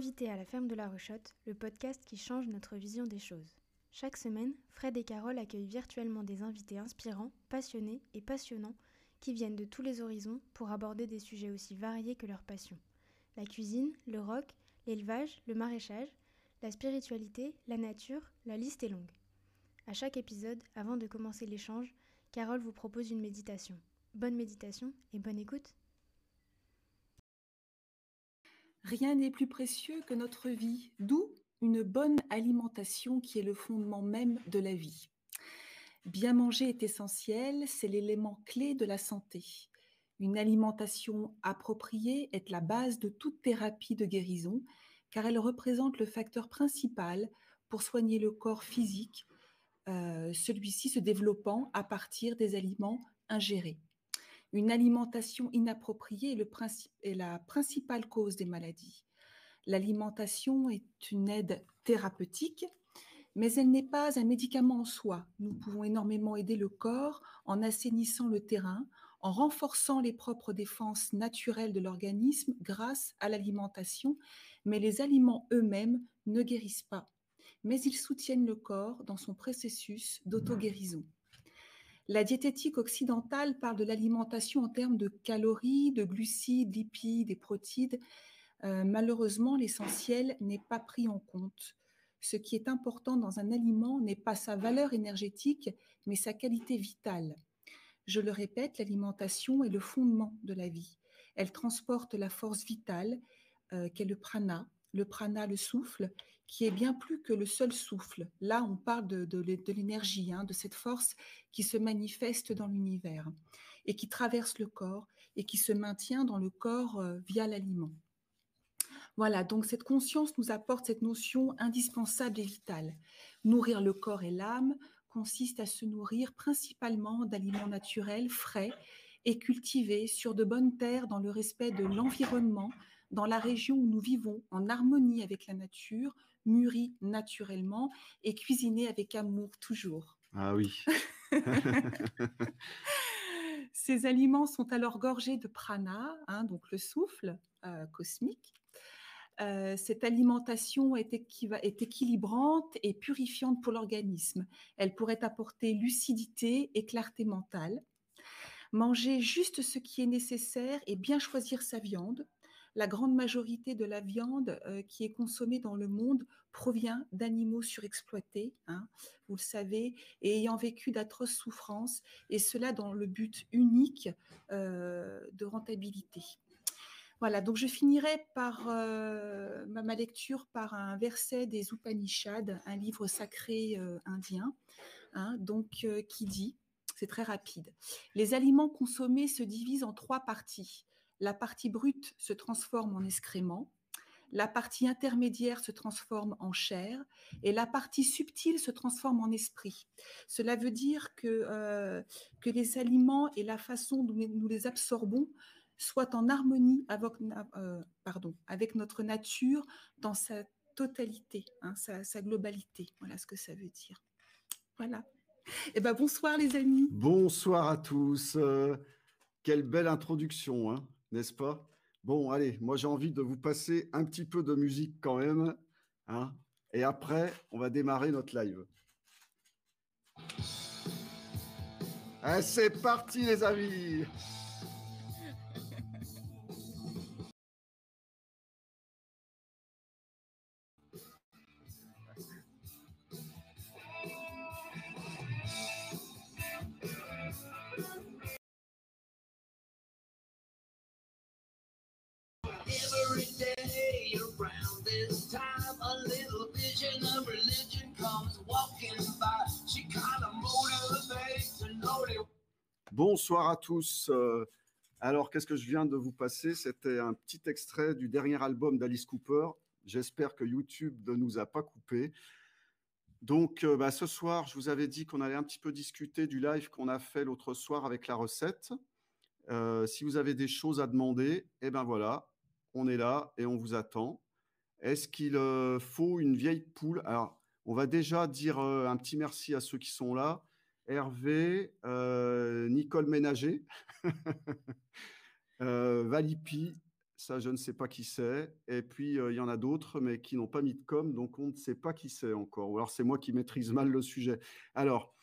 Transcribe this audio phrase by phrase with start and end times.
[0.00, 3.58] Invité à la ferme de la Rechotte, le podcast qui change notre vision des choses.
[3.92, 8.74] Chaque semaine, Fred et Carole accueillent virtuellement des invités inspirants, passionnés et passionnants
[9.20, 12.78] qui viennent de tous les horizons pour aborder des sujets aussi variés que leur passion.
[13.36, 14.54] La cuisine, le rock,
[14.86, 16.08] l'élevage, le maraîchage,
[16.62, 19.12] la spiritualité, la nature, la liste est longue.
[19.86, 21.94] À chaque épisode, avant de commencer l'échange,
[22.32, 23.78] Carole vous propose une méditation.
[24.14, 25.74] Bonne méditation et bonne écoute.
[28.82, 34.02] Rien n'est plus précieux que notre vie, d'où une bonne alimentation qui est le fondement
[34.02, 35.10] même de la vie.
[36.06, 39.44] Bien manger est essentiel, c'est l'élément clé de la santé.
[40.18, 44.62] Une alimentation appropriée est la base de toute thérapie de guérison,
[45.10, 47.28] car elle représente le facteur principal
[47.68, 49.26] pour soigner le corps physique,
[49.88, 53.78] euh, celui-ci se développant à partir des aliments ingérés.
[54.52, 56.36] Une alimentation inappropriée
[57.02, 59.04] est, la principale cause des maladies.
[59.66, 62.64] L'alimentation est une aide thérapeutique,
[63.36, 65.24] mais elle n'est pas un médicament en soi.
[65.38, 68.84] Nous pouvons énormément aider le corps en assainissant le terrain,
[69.20, 74.16] en renforçant les propres défenses naturelles de l'organisme grâce à l'alimentation,
[74.64, 77.08] mais les aliments eux-mêmes ne guérissent pas,
[77.62, 81.04] mais ils soutiennent le corps dans son processus d'auto-guérison.
[82.10, 88.00] La diététique occidentale parle de l'alimentation en termes de calories, de glucides, lipides et protides.
[88.64, 91.76] Euh, malheureusement, l'essentiel n'est pas pris en compte.
[92.20, 95.70] Ce qui est important dans un aliment n'est pas sa valeur énergétique,
[96.04, 97.36] mais sa qualité vitale.
[98.08, 100.98] Je le répète, l'alimentation est le fondement de la vie.
[101.36, 103.20] Elle transporte la force vitale
[103.72, 106.10] euh, qu'est le prana, le prana, le souffle,
[106.50, 108.28] qui est bien plus que le seul souffle.
[108.40, 111.14] Là, on parle de, l'énergie, hein, de cette force
[111.52, 113.28] qui se manifeste dans l'univers
[113.86, 117.92] et qui traverse le corps et qui se maintient dans le corps euh, via l'aliment.
[119.16, 122.96] Voilà, donc cette conscience nous apporte cette notion indispensable et vitale.
[123.44, 124.76] Nourrir le corps et l'âme
[125.08, 128.72] consiste à se nourrir principalement d'aliments naturels, frais
[129.24, 132.70] et cultivés sur de bonnes terres dans le respect de l'environnement,
[133.12, 136.14] dans la région où nous vivons, en harmonie avec la nature,
[136.46, 137.92] mûrie naturellement
[138.24, 140.18] et cuisinée avec amour toujours.
[140.34, 140.84] Ah oui.
[143.72, 148.54] Ces aliments sont alors gorgés de prana, hein, donc le souffle euh, cosmique.
[149.40, 154.46] Euh, cette alimentation est, est, équilibrante et purifiante pour l'organisme.
[154.76, 157.82] Elle pourrait apporter lucidité et clarté mentale.
[158.72, 162.26] Manger juste ce qui est nécessaire et bien choisir sa viande,
[162.80, 167.60] la grande majorité de la viande euh, qui est consommée dans le monde provient d'animaux
[167.60, 168.88] surexploités, hein,
[169.28, 174.08] vous le savez, et ayant vécu d'atroces souffrances, et cela dans le but unique
[174.50, 176.22] euh, de rentabilité.
[177.20, 183.06] Voilà, donc je finirai par euh, ma, lecture par un verset des Upanishads, un livre
[183.06, 184.54] sacré indien,
[185.12, 186.56] hein, donc qui dit,
[186.96, 187.74] c'est très rapide,
[188.14, 190.86] les aliments consommés se divisent en trois parties
[191.20, 193.70] la partie brute se transforme en excrément,
[194.32, 197.02] la partie intermédiaire se transforme en chair
[197.42, 199.88] et la partie subtile se transforme en esprit.
[200.28, 202.02] Cela veut dire que, euh,
[202.40, 205.28] que les aliments et la façon dont nous les absorbons
[205.78, 207.14] soient en harmonie avec,
[207.56, 207.82] euh,
[208.74, 209.66] notre nature
[209.98, 210.44] dans sa
[210.76, 212.88] totalité, hein, sa, globalité.
[213.00, 214.02] Voilà ce que ça veut dire.
[214.78, 215.04] Voilà.
[215.74, 216.86] Eh ben bonsoir les amis.
[216.90, 218.36] Bonsoir à tous.
[218.36, 218.76] Euh,
[219.42, 220.70] quelle belle introduction.
[220.70, 221.66] Hein n'est-ce pas?
[222.02, 225.54] Bon, allez, moi j'ai envie de vous passer un petit peu de musique quand même.
[226.08, 226.32] Hein
[226.72, 228.64] et après, on va démarrer notre live.
[232.22, 234.04] Ah, c'est parti les amis
[262.92, 264.10] Bonsoir à tous.
[264.12, 264.44] Euh,
[264.98, 266.56] alors, qu'est-ce que je viens de vous passer?
[266.56, 269.50] C'était un petit extrait du dernier album d'Alice Cooper.
[269.86, 272.12] J'espère que YouTube ne nous a pas coupé.
[273.22, 276.26] Donc, euh, bah, ce soir, je vous avais dit qu'on allait un petit peu discuter
[276.26, 278.72] du live qu'on a fait l'autre soir avec la recette.
[279.50, 282.28] Euh, si vous avez des choses à demander, eh ben voilà,
[282.74, 284.20] on est là et on vous attend.
[284.80, 285.38] Est-ce qu'il
[285.78, 287.02] faut une vieille poule?
[287.04, 290.42] Alors, on va déjà dire un petit merci à ceux qui sont là.
[290.86, 293.64] Hervé, euh, Nicole Ménager,
[295.62, 296.76] euh, Valipi,
[297.16, 298.54] ça, je ne sais pas qui c'est.
[298.66, 301.38] Et puis, il y en a d'autres, mais qui n'ont pas mis de com, donc
[301.38, 302.70] on ne sait pas qui c'est encore.
[302.70, 304.40] Ou alors, c'est moi qui maîtrise mal le sujet.
[304.74, 305.14] Alors,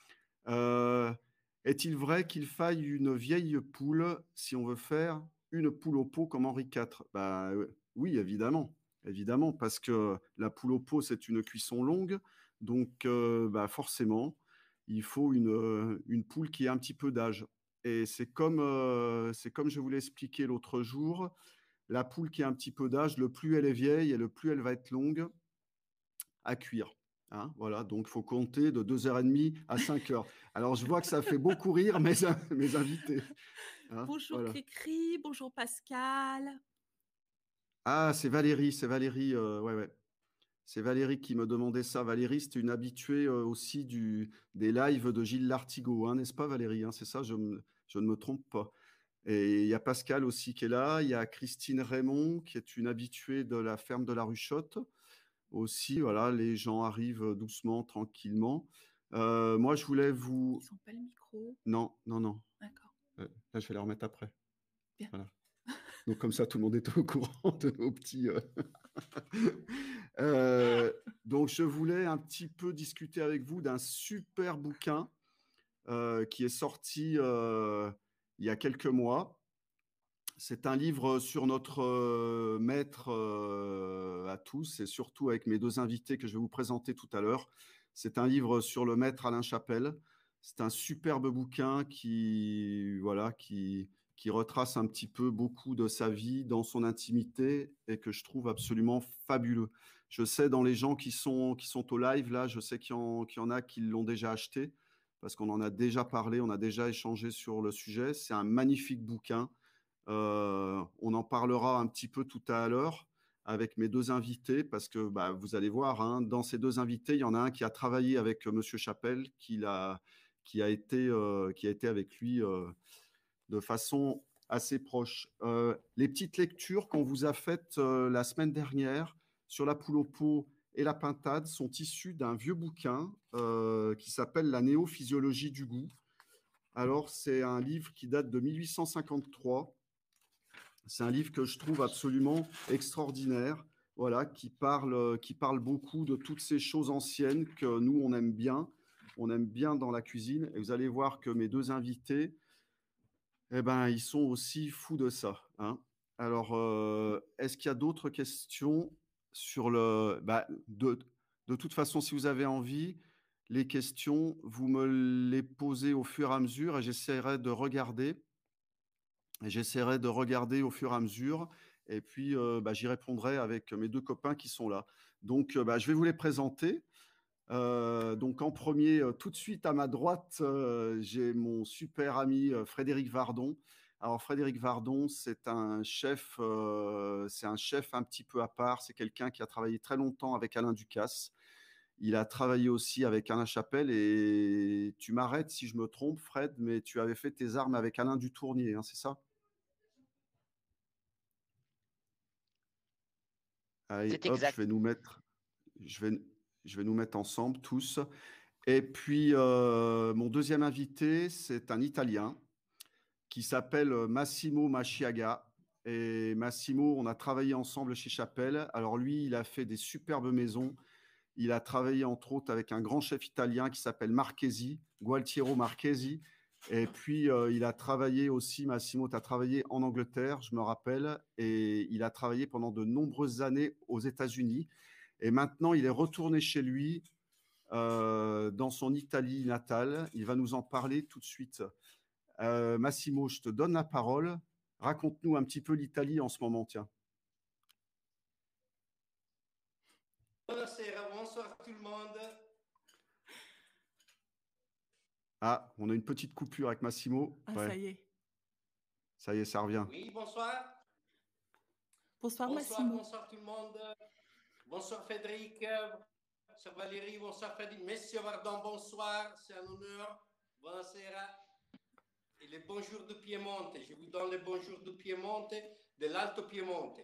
[1.66, 5.22] est-il vrai qu'il faille une vieille poule si on veut faire
[5.52, 7.52] une poule au pot comme Henri IV bah,
[7.96, 8.74] Oui, évidemment.
[9.06, 12.20] Évidemment, parce que la poule au pot, c'est une cuisson longue.
[12.62, 13.08] Donc,
[13.50, 14.36] bah, forcément,
[14.88, 17.46] il faut une, une poule qui a un petit peu d'âge.
[17.84, 18.62] Et c'est comme,
[19.34, 21.30] c'est comme je vous l'ai expliqué l'autre jour,
[21.90, 24.30] la poule qui a un petit peu d'âge, le plus elle est vieille et le
[24.30, 25.28] plus elle va être longue
[26.44, 26.96] à cuire.
[27.32, 30.26] Hein, voilà, donc il faut compter de 2h30 à 5h.
[30.54, 32.14] Alors, je vois que ça fait beaucoup rire mes,
[32.52, 33.22] mes invités.
[33.90, 36.50] Hein, bonjour Cricri, bonjour Pascal.
[37.84, 39.97] Ah, c'est Valérie, c'est Valérie, euh, ouais, ouais.
[40.68, 42.04] C'est Valérie qui me demandait ça.
[42.04, 46.46] Valérie, c'est une habituée euh, aussi du, des lives de Gilles Lartigot, hein, n'est-ce pas
[46.46, 47.36] Valérie C'est ça, je,
[47.88, 48.74] je, ne me trompe pas.
[49.24, 51.02] Et il y a Pascal aussi qui est là.
[51.02, 54.78] Il y a Christine Raymond qui est une habituée de la ferme de la Ruchotte.
[55.52, 58.68] Aussi, voilà, les gens arrivent doucement, tranquillement.
[59.14, 60.60] Euh, moi, je voulais vous.
[60.62, 61.58] Ils sont pas le micro.
[61.66, 62.42] Non, non, non.
[62.60, 62.94] D'accord.
[63.20, 64.30] Euh, là, je vais les remettre après.
[65.00, 65.08] Bien.
[65.12, 65.30] Voilà.
[66.08, 68.28] Donc comme ça, tout le monde est au courant de nos petits.
[68.30, 68.40] Euh.
[70.18, 75.10] donc je voulais un petit peu discuter avec vous d'un super bouquin
[76.30, 79.38] qui est sorti il y a quelques mois.
[80.40, 85.80] C'est un livre sur notre euh, maître euh, à tous et surtout avec mes deux
[85.80, 87.50] invités que je vais vous présenter tout à l'heure.
[87.96, 89.96] C'est un livre sur le maître Alain Chapelle.
[90.42, 96.08] C'est un superbe bouquin qui, voilà, qui, qui retrace un petit peu beaucoup de sa
[96.08, 99.72] vie dans son intimité et que je trouve absolument fabuleux.
[100.10, 102.96] Je sais dans les gens qui sont, qui sont au live, là, je sais qu'il
[102.96, 104.72] y, en a qui l'ont déjà acheté
[105.20, 108.14] parce qu'on en a déjà parlé, on a déjà échangé sur le sujet.
[108.14, 109.50] C'est un magnifique bouquin.
[110.08, 113.08] Euh, on en parlera un petit peu tout à l'heure
[113.44, 117.16] avec mes deux invités parce que bah, vous allez voir, hein, dans ces deux invités,
[117.16, 118.62] il y en a un qui a travaillé avec M.
[118.62, 120.00] Chapelle, qui a,
[120.46, 122.68] qui, a été, euh, qui a été avec lui euh,
[123.50, 125.28] de façon assez proche.
[125.98, 130.48] les petites lectures qu'on vous a faites la semaine dernière sur la poule au pot
[130.76, 135.90] et la pintade sont issues d'un vieux bouquin euh, qui s'appelle La néophysiologie du goût.
[136.76, 139.76] Alors, c'est un livre qui date de 1853.
[140.86, 143.66] C'est un livre que je trouve absolument extraordinaire,
[143.96, 148.32] voilà, qui parle, qui parle beaucoup de toutes ces choses anciennes que nous, on aime
[148.32, 148.70] bien.
[149.18, 150.52] On aime bien dans la cuisine.
[150.54, 152.38] Et vous allez voir que mes deux invités,
[153.52, 155.42] eh ben, ils sont aussi fous de ça.
[155.58, 155.80] Hein.
[156.20, 158.92] Alors, euh, est-ce qu'il y a d'autres questions?
[159.38, 160.20] Sur le.
[160.24, 160.98] Bah, de,
[161.48, 162.98] de, toute façon, si vous avez envie,
[163.50, 164.86] les questions, vous me
[165.30, 168.22] les posez au fur et à mesure et j'essaierai de regarder.
[169.44, 171.48] J'essaierai de regarder au fur et à mesure
[171.88, 174.86] et puis euh, bah, j'y répondrai avec mes deux copains qui sont là.
[175.22, 176.84] Donc, euh, bah, je vais vous les présenter.
[177.50, 180.42] Euh, donc, en premier, tout de suite à ma droite,
[181.00, 183.56] j'ai mon super ami Frédéric Vardon.
[184.00, 188.82] Alors Frédéric Vardon, c'est un chef, euh, c'est un chef un petit peu à part.
[188.84, 191.34] C'est quelqu'un qui a travaillé très longtemps avec Alain Ducasse.
[192.00, 196.54] Il a travaillé aussi avec Alain Chapelle et tu m'arrêtes si je me trompe, Fred,
[196.60, 199.20] mais tu avais fait tes armes avec Alain Dutournier, hein, c'est ça?
[203.90, 205.24] Allez, hop, je vais nous mettre,
[205.86, 206.22] je vais,
[206.66, 208.00] je vais nous mettre ensemble tous.
[208.68, 212.38] Et puis euh, mon deuxième invité, c'est un Italien
[213.38, 215.46] qui s'appelle euh, Massimo Machiaga.
[215.86, 218.68] Et Massimo, on a travaillé ensemble chez Chapelle.
[218.74, 220.76] Alors lui, il a fait des superbes maisons.
[221.36, 226.20] Il a travaillé entre autres avec un grand chef italien qui s'appelle Marchesi, Gualtiero Marchesi.
[226.72, 230.62] Et puis, euh, il a travaillé aussi, Massimo, tu as travaillé en Angleterre, je me
[230.62, 234.68] rappelle, et il a travaillé pendant de nombreuses années aux États-Unis.
[235.20, 237.04] Et maintenant, il est retourné chez lui
[237.72, 240.10] euh, dans son Italie natale.
[240.16, 241.62] Il va nous en parler tout de suite.
[242.40, 244.38] Euh, Massimo, je te donne la parole.
[244.80, 246.88] Raconte-nous un petit peu l'Italie en ce moment, tiens.
[251.12, 252.20] bonsoir tout le monde.
[255.42, 257.40] Ah, on a une petite coupure avec Massimo.
[257.46, 258.08] Ah, ça y est.
[259.18, 259.86] Ça y est, ça revient.
[259.90, 260.74] Oui, bonsoir.
[262.22, 262.98] Bonsoir, Massimo.
[262.98, 263.78] Bonsoir tout le monde.
[264.66, 265.64] Bonsoir Frédéric.
[266.48, 267.20] Bonsoir Valérie.
[267.20, 267.84] Bonsoir Frédéric.
[267.84, 269.36] Monsieur Vardon, bonsoir.
[269.40, 270.28] C'est un honneur.
[270.60, 271.47] Bonsoir
[272.42, 273.78] et le bonjour du Piemonte.
[273.88, 275.54] Je vous donne le bonjour du Piemonte,
[276.00, 277.00] de l'Alto Piemonte.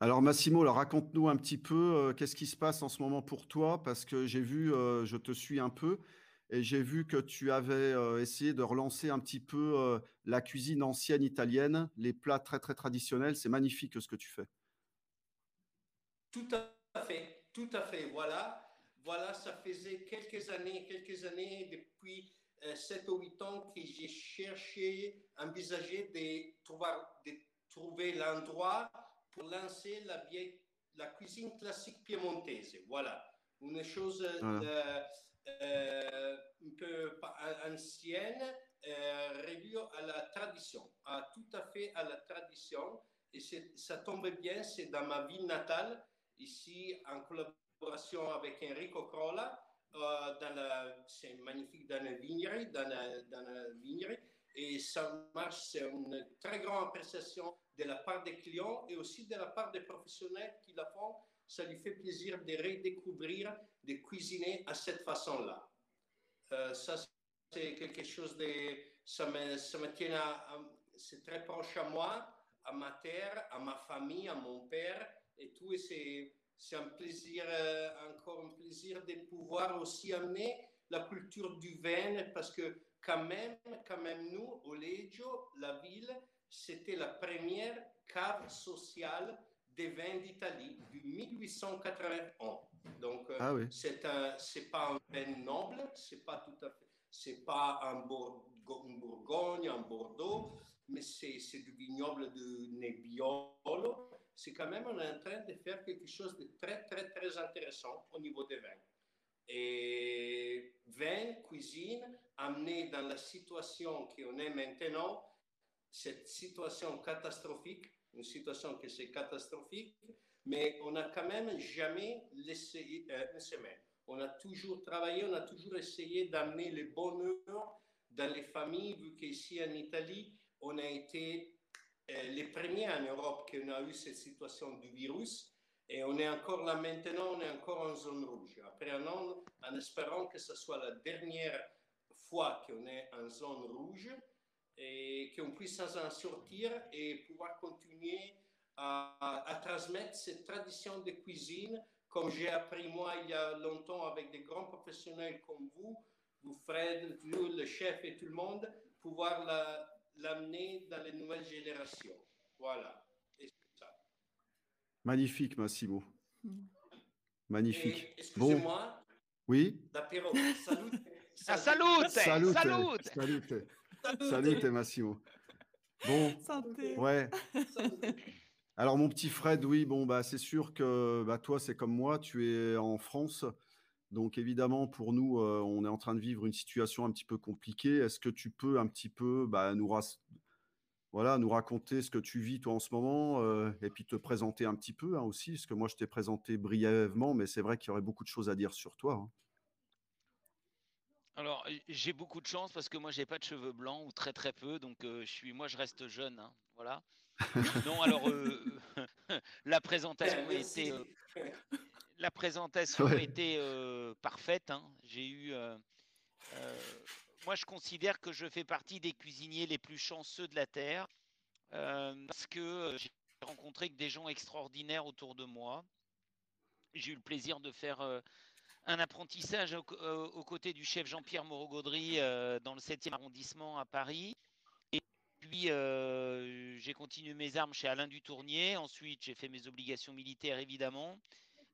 [0.00, 3.22] Alors Massimo, alors raconte-nous un petit peu euh, qu'est-ce qui se passe en ce moment
[3.22, 6.00] pour toi, parce que j'ai vu, euh, je te suis un peu,
[6.50, 11.22] Et j'ai vu que tu avais essayé de relancer un petit peu la cuisine ancienne
[11.22, 13.34] italienne, les plats très très traditionnels.
[13.34, 14.46] C'est magnifique ce que tu fais.
[16.30, 18.10] Tout à fait, tout à fait.
[18.10, 18.62] Voilà,
[19.04, 22.34] voilà, ça faisait quelques années, quelques années depuis
[22.74, 26.86] 7 ou 8 ans que j'ai cherché, envisagé de trouver,
[27.26, 27.32] de
[27.68, 28.88] trouver l'endroit
[29.32, 30.60] pour lancer la, vieille,
[30.96, 32.76] la cuisine classique piémontaise.
[32.88, 33.22] Voilà,
[33.60, 34.96] une chose euh,
[36.64, 37.20] un peu
[37.70, 38.42] ancienne,
[38.86, 43.00] euh, à la tradition, à tout à fait à la tradition.
[43.32, 46.04] Et ça tombe bien, c'est dans ma ville natale,
[46.38, 49.60] ici en collaboration avec Enrico Crolla.
[49.96, 53.44] Euh, c'est magnifique dans la vignerie, dans la, dans.
[54.56, 59.26] Et ça marche, c'est une très grande appréciation de la part des clients et aussi
[59.26, 63.94] de la part des professionnels qui la font ça lui fait plaisir de redécouvrir, de
[63.94, 65.68] cuisiner à cette façon-là.
[66.52, 66.96] Euh, ça,
[67.52, 68.76] c'est quelque chose de...
[69.04, 70.58] Ça me, ça me tient à...
[70.96, 72.26] c'est très proche à moi,
[72.64, 75.74] à ma terre, à ma famille, à mon père et tout.
[76.56, 80.56] C'est un plaisir, euh, encore un plaisir de pouvoir aussi amener
[80.90, 83.56] la culture du vin parce que quand même,
[83.86, 86.10] quand même nous, au Leggio, la ville,
[86.48, 89.38] c'était la première cave sociale
[89.76, 92.58] des vins d'Italie du 1881.
[93.00, 96.86] Donc, euh, ah c'est un, c'est pas un vin noble, c'est pas tout à fait,
[97.10, 104.13] c'est pas un, Bourgogne, un Bordeaux, mais c'est, c'est du vignoble de Nebbiolo.
[104.36, 107.38] C'est quand même, on est en train de faire quelque chose de très, très, très
[107.38, 108.80] intéressant au niveau des vins.
[109.48, 115.24] Et vin, cuisine, amené dans la situation qu'on est maintenant,
[115.90, 119.96] cette situation catastrophique, une situation qui c'est catastrophique,
[120.46, 123.78] mais on n'a quand même jamais laissé euh, une semaine.
[124.06, 129.14] On a toujours travaillé, on a toujours essayé d'amener le bonheur dans les familles, vu
[129.16, 131.53] qu'ici en Italie, on a été
[132.08, 135.50] les premiers en Europe qui ont eu cette situation du virus.
[135.88, 138.58] Et on est encore là maintenant, on est encore en zone rouge.
[138.66, 141.60] Après un an, en espérant que ce soit la dernière
[142.28, 144.10] fois qu'on est en zone rouge,
[144.76, 148.34] et qu'on puisse en sortir et pouvoir continuer
[148.76, 154.06] à, à, transmettre cette tradition de cuisine, comme j'ai appris moi il y a longtemps
[154.06, 155.96] avec des grands professionnels comme vous,
[156.42, 158.68] vous Fred, vous, le chef et tout le monde,
[159.00, 159.48] pouvoir
[160.16, 162.16] l'amener dans les nouvelles générations.
[162.58, 163.04] Voilà.
[163.78, 163.86] Ça.
[165.04, 166.02] Magnifique, Massimo.
[167.48, 168.14] Magnifique.
[168.16, 169.02] Excusez-moi.
[169.06, 169.14] Bon.
[169.48, 169.80] Oui.
[169.92, 170.22] Salut.
[171.36, 172.08] Salut.
[172.08, 172.52] Salut.
[172.52, 173.42] Salut.
[174.02, 174.30] Salut.
[174.30, 175.20] Salut, Massimo.
[176.06, 176.96] Bon, Santé.
[176.98, 177.30] ouais.
[178.76, 182.18] Alors mon petit Fred, oui, bon bah c'est sûr que bah, toi c'est comme moi,
[182.18, 183.44] tu es en France,
[184.14, 187.24] donc évidemment pour nous euh, on est en train de vivre une situation un petit
[187.24, 187.98] peu compliquée.
[187.98, 189.92] Est-ce que tu peux un petit peu bah, nous
[191.12, 194.16] voilà nous raconter ce que tu vis toi en ce moment euh, et puis te
[194.16, 197.60] présenter un petit peu hein, aussi, parce que moi je t'ai présenté brièvement, mais c'est
[197.60, 199.14] vrai qu'il y aurait beaucoup de choses à dire sur toi.
[199.14, 199.30] Hein.
[201.36, 204.32] Alors, j'ai beaucoup de chance parce que moi, j'ai pas de cheveux blancs ou très
[204.32, 207.02] très peu, donc euh, je suis, moi, je reste jeune, hein, voilà.
[207.86, 208.80] non, alors euh,
[209.64, 211.04] la présentation était, euh,
[212.24, 213.60] la présentation était
[214.22, 214.70] parfaite.
[214.70, 214.82] Hein.
[215.04, 215.54] J'ai eu,
[217.44, 221.06] moi, je considère que je fais partie des cuisiniers les plus chanceux de la terre
[221.70, 223.10] parce que j'ai
[223.42, 225.84] rencontré que des gens extraordinaires autour de moi.
[226.94, 228.00] J'ai eu le plaisir de faire
[228.86, 233.84] un apprentissage euh, aux, côtés du chef Jean-Pierre Moreau-Gaudry euh, dans le 7e arrondissement à
[233.84, 234.36] Paris.
[234.92, 235.00] Et
[235.40, 238.76] puis, euh, j'ai continué mes armes chez Alain Dutournier.
[238.76, 241.18] Ensuite, j'ai fait mes obligations militaires, évidemment.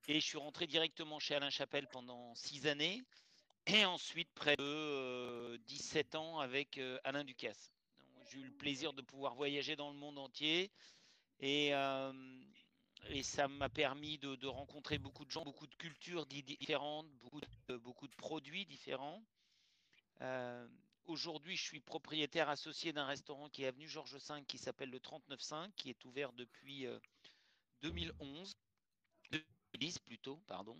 [0.09, 3.03] Et je suis rentré directement chez Alain Chapelle pendant six années.
[3.67, 7.71] Et ensuite, près de 17 ans avec Alain Ducasse.
[8.31, 10.71] J'ai eu le plaisir de pouvoir voyager dans le monde entier.
[11.41, 11.73] Et,
[13.09, 17.77] et ça m'a permis de, rencontrer beaucoup de gens, beaucoup de cultures différentes, beaucoup de,
[17.77, 19.23] beaucoup de produits différents.
[20.21, 20.67] Euh,
[21.07, 25.01] aujourd'hui, je suis propriétaire associé d'un restaurant qui est avenue Georges V qui s'appelle le
[25.01, 26.87] 395, qui est ouvert depuis
[27.83, 28.57] 2011,
[29.75, 30.77] euh, 2010 plutôt, pardon.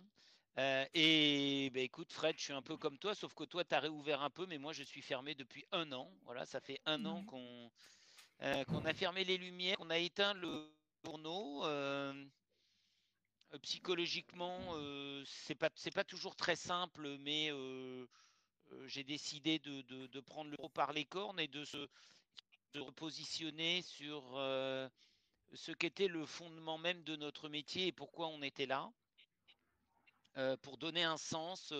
[0.57, 3.73] Euh, et ben, écoute, Fred, je suis un peu comme toi, sauf que toi, tu
[3.73, 6.11] as réouvert un peu, mais moi, je suis fermé depuis un an.
[6.23, 7.71] Voilà, ça fait un an qu'on
[8.67, 10.67] qu'on a fermé les lumières, qu'on a éteint le
[11.05, 11.65] journaux.
[11.65, 12.25] Euh,
[13.53, 17.51] euh, psychologiquement, euh, c'est pas pas toujours très simple, mais
[18.85, 21.87] j'ai décidé de, de, prendre le par les cornes et de se
[22.75, 24.23] repositionner sur
[25.53, 28.91] ce qu'était le fondement même de notre métier et pourquoi on était là,
[30.61, 31.73] pour donner un sens